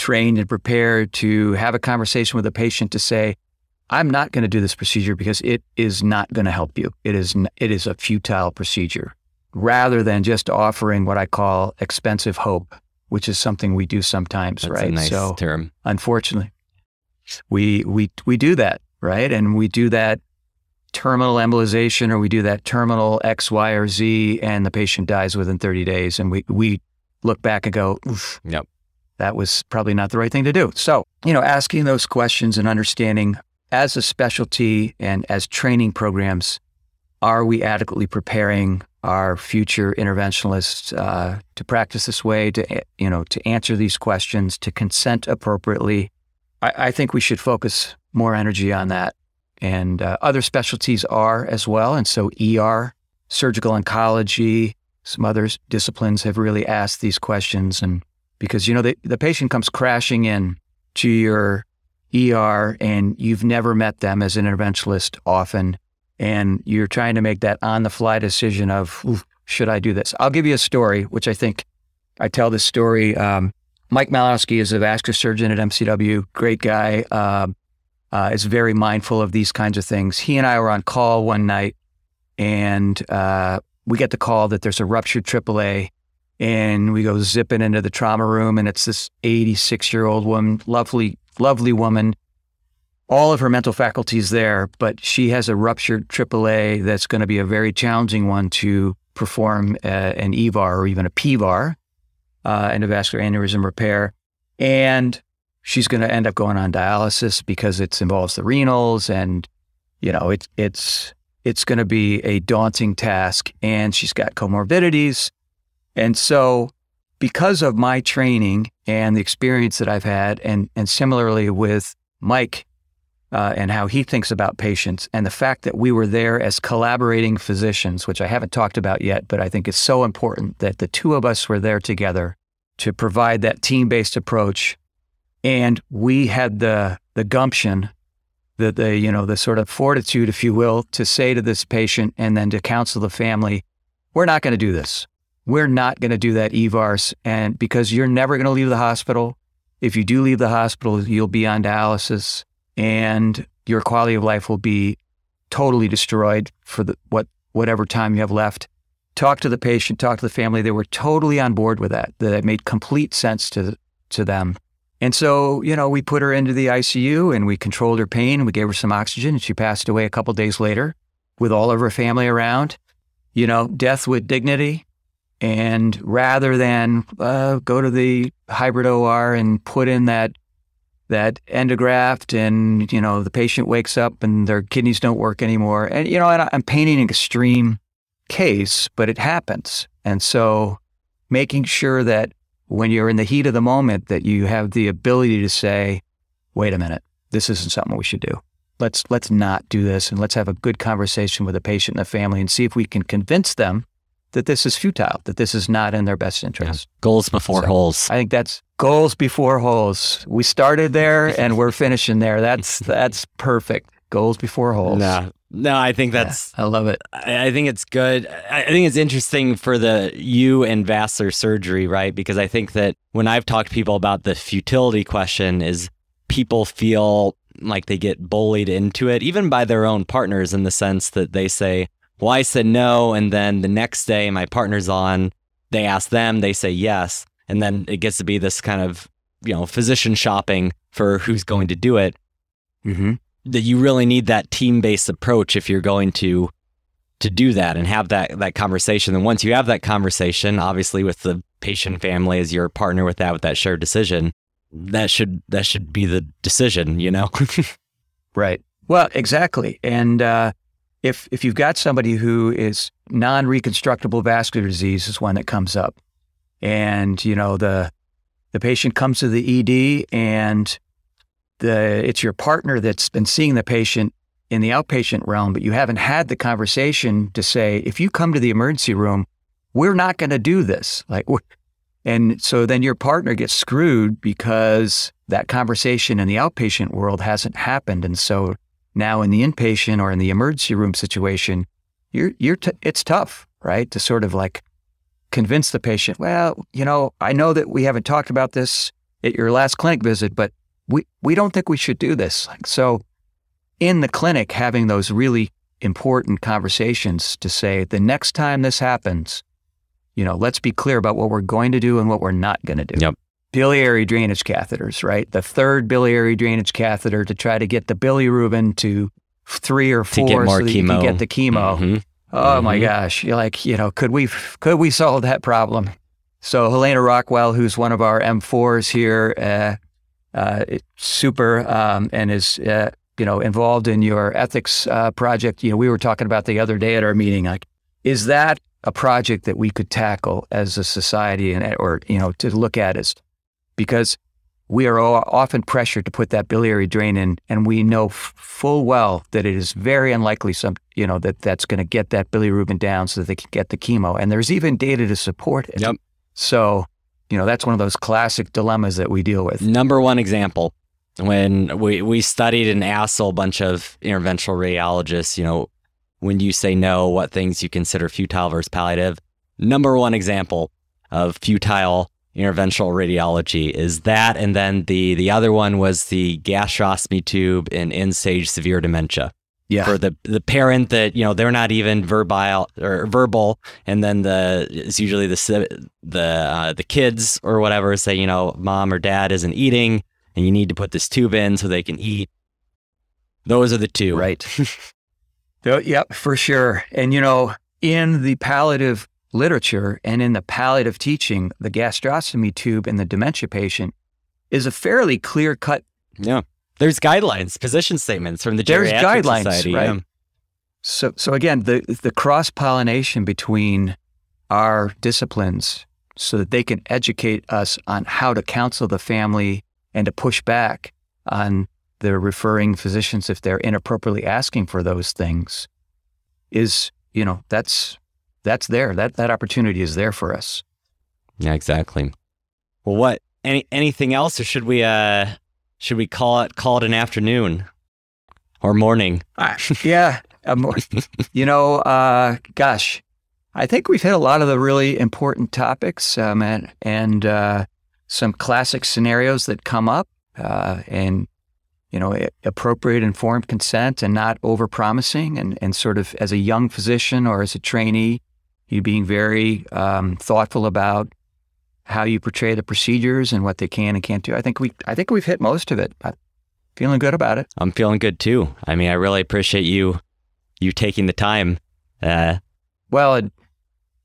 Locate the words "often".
65.24-65.78, 345.00-345.62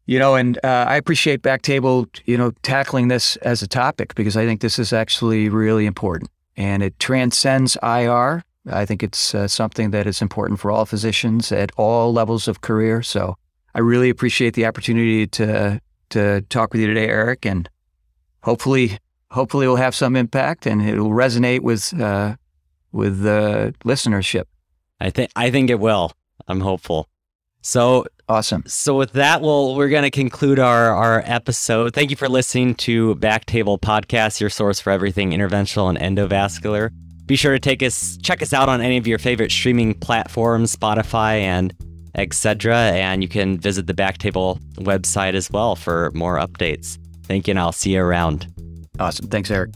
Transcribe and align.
you 0.05 0.20
know, 0.20 0.36
and 0.36 0.57
uh, 0.63 0.86
I 0.88 0.95
appreciate 0.95 1.41
Backtable, 1.41 2.07
you 2.26 2.38
know, 2.38 2.51
tackling 2.61 3.07
this 3.07 3.36
as 3.38 3.61
a 3.61 3.68
topic 3.68 4.16
because 4.16 4.38
I 4.38 4.45
think 4.45 4.61
this 4.61 4.80
is 4.80 4.93
actually 4.93 5.49
really 5.49 5.86
important 5.86 6.30
and 6.57 6.82
it 6.84 6.97
transcends 6.99 7.78
IR. 7.84 8.43
I 8.72 8.86
think 8.86 9.03
it's 9.03 9.36
uh, 9.36 9.47
something 9.47 9.91
that 9.91 10.07
is 10.07 10.22
important 10.22 10.59
for 10.59 10.72
all 10.72 10.86
physicians 10.86 11.51
at 11.51 11.72
all 11.78 12.13
levels 12.13 12.47
of 12.47 12.61
career. 12.61 13.03
So 13.03 13.38
I 13.76 13.80
really 13.80 14.10
appreciate 14.10 14.54
the 14.54 14.66
opportunity 14.66 15.28
to 15.28 15.82
to 16.12 16.42
talk 16.50 16.72
with 16.72 16.80
you 16.82 16.88
today, 16.88 17.10
Eric, 17.10 17.46
and 17.46 17.70
hopefully, 18.44 18.98
hopefully, 19.32 19.68
we'll 19.68 19.76
have 19.76 19.94
some 19.94 20.16
impact 20.16 20.66
and 20.66 20.82
it 20.82 20.98
will 20.98 21.10
resonate 21.10 21.60
with 21.60 21.94
uh, 22.00 22.38
with 22.94 23.22
the 23.22 23.76
listenership. 23.84 24.46
I 25.02 25.10
think 25.10 25.30
I 25.36 25.52
think 25.52 25.70
it 25.70 25.80
will. 25.82 26.14
I'm 26.48 26.62
hopeful. 26.62 27.10
So 27.62 28.06
Awesome. 28.30 28.64
so 28.66 28.96
with 28.96 29.12
that, 29.14 29.42
well, 29.42 29.76
we're 29.76 29.90
going 29.90 30.04
to 30.04 30.10
conclude 30.10 30.58
our 30.58 30.92
our 30.92 31.22
episode. 31.26 31.94
Thank 31.94 32.12
you 32.12 32.16
for 32.16 32.30
listening 32.30 32.76
to 32.76 33.16
Backtable 33.16 33.80
Podcast, 33.80 34.40
your 34.40 34.50
source 34.50 34.80
for 34.80 34.92
everything 34.92 35.32
interventional 35.32 35.94
and 35.94 36.18
endovascular. 36.18 36.92
Be 37.26 37.36
sure 37.36 37.52
to 37.52 37.60
take 37.60 37.84
us 37.84 38.18
check 38.24 38.42
us 38.42 38.54
out 38.54 38.70
on 38.70 38.80
any 38.80 38.98
of 38.98 39.06
your 39.06 39.20
favorite 39.20 39.52
streaming 39.52 39.96
platforms, 39.96 40.74
Spotify 40.76 41.42
and 41.42 41.74
etc. 42.16 42.76
And 42.76 43.22
you 43.22 43.30
can 43.30 43.57
visit 43.59 43.88
the 43.88 43.93
Backtable 43.93 44.59
website 44.76 45.34
as 45.34 45.51
well 45.51 45.76
for 45.76 46.11
more 46.13 46.38
updates. 46.38 46.97
Thank 47.24 47.47
you, 47.47 47.51
and 47.51 47.59
I'll 47.59 47.72
see 47.72 47.93
you 47.93 48.01
around. 48.01 48.47
Awesome. 48.99 49.28
Thanks, 49.28 49.51
Eric. 49.51 49.72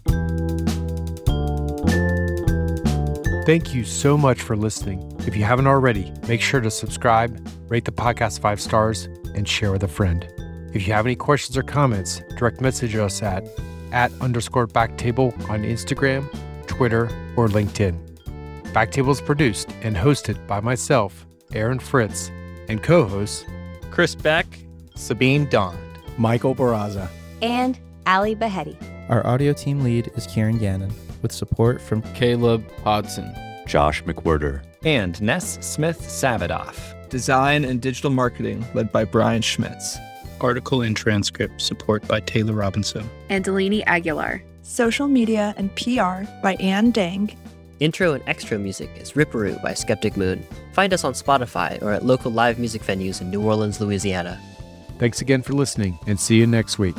Thank 3.46 3.74
you 3.74 3.84
so 3.84 4.18
much 4.18 4.42
for 4.42 4.56
listening. 4.56 5.12
If 5.26 5.36
you 5.36 5.44
haven't 5.44 5.68
already, 5.68 6.14
make 6.28 6.42
sure 6.42 6.62
to 6.62 6.70
subscribe, 6.70 7.48
rate 7.68 7.86
the 7.86 7.92
podcast 7.92 8.42
five 8.42 8.62
stars, 8.62 9.06
and 9.34 9.48
share 9.48 9.72
with 9.72 9.84
a 9.84 9.88
friend. 9.88 10.28
If 10.74 10.88
you 10.88 10.94
have 10.94 11.08
any 11.08 11.16
questions 11.16 11.58
or 11.58 11.64
comments, 11.64 12.22
direct 12.38 12.62
message 12.62 12.96
us 12.96 13.24
at 13.24 13.44
at 13.92 14.12
underscore 14.22 14.68
backtable 14.68 15.34
on 15.50 15.64
Instagram, 15.64 16.30
Twitter, 16.68 17.06
or 17.36 17.48
LinkedIn. 17.48 17.98
Backtable 18.72 19.10
is 19.10 19.22
produced 19.22 19.72
and 19.82 19.96
hosted 19.96 20.46
by 20.46 20.60
myself, 20.60 21.26
Aaron 21.54 21.80
Fritz, 21.80 22.30
and 22.68 22.84
co-hosts 22.84 23.46
Chris 23.92 24.14
Beck, 24.16 24.46
Sabeen 24.96 25.50
Dhand, 25.50 25.78
Michael 26.18 26.54
Barraza, 26.56 27.10
and 27.42 27.80
Ali 28.06 28.36
Behetti. 28.36 28.78
Our 29.10 29.26
audio 29.26 29.54
team 29.54 29.82
lead 29.82 30.12
is 30.16 30.28
Kieran 30.28 30.60
Gannon, 30.60 30.94
with 31.24 31.32
support 31.32 31.82
from 31.82 32.02
Caleb 32.14 32.64
Hodson, 32.84 33.34
Josh 33.68 34.04
McWhirter. 34.04 34.62
and 34.86 35.20
Ness 35.22 35.58
Smith 35.66 36.00
Savadoff. 36.02 36.96
Design 37.10 37.66
and 37.66 37.82
digital 37.82 38.12
marketing 38.12 38.64
led 38.76 38.92
by 38.92 39.04
Brian 39.04 39.42
Schmitz. 39.42 39.98
Article 40.42 40.84
and 40.84 40.96
transcript 40.96 41.60
support 41.62 42.08
by 42.08 42.20
Taylor 42.22 42.54
Robinson. 42.54 43.10
and 43.30 43.44
Delaney 43.44 43.84
Aguilar. 43.86 44.42
Social 44.62 45.08
media 45.08 45.54
and 45.58 45.76
PR 45.76 46.30
by 46.44 46.56
Ann 46.60 46.92
Dang. 46.92 47.36
Intro 47.80 48.14
and 48.14 48.24
extra 48.28 48.60
music 48.60 48.90
is 48.98 49.14
Ripperoo 49.14 49.62
by 49.64 49.74
Skeptic 49.74 50.16
Moon. 50.16 50.46
Find 50.74 50.94
us 50.94 51.04
on 51.04 51.14
Spotify 51.14 51.82
or 51.82 51.92
at 51.92 52.06
local 52.06 52.32
live 52.32 52.60
music 52.60 52.84
venues 52.84 53.22
in 53.22 53.30
New 53.30 53.42
Orleans, 53.42 53.82
Louisiana. 53.82 54.40
Thanks 54.98 55.22
again 55.22 55.42
for 55.42 55.54
listening 55.54 55.98
and 56.08 56.20
see 56.20 56.38
you 56.38 56.46
next 56.48 56.78
week. 56.78 56.96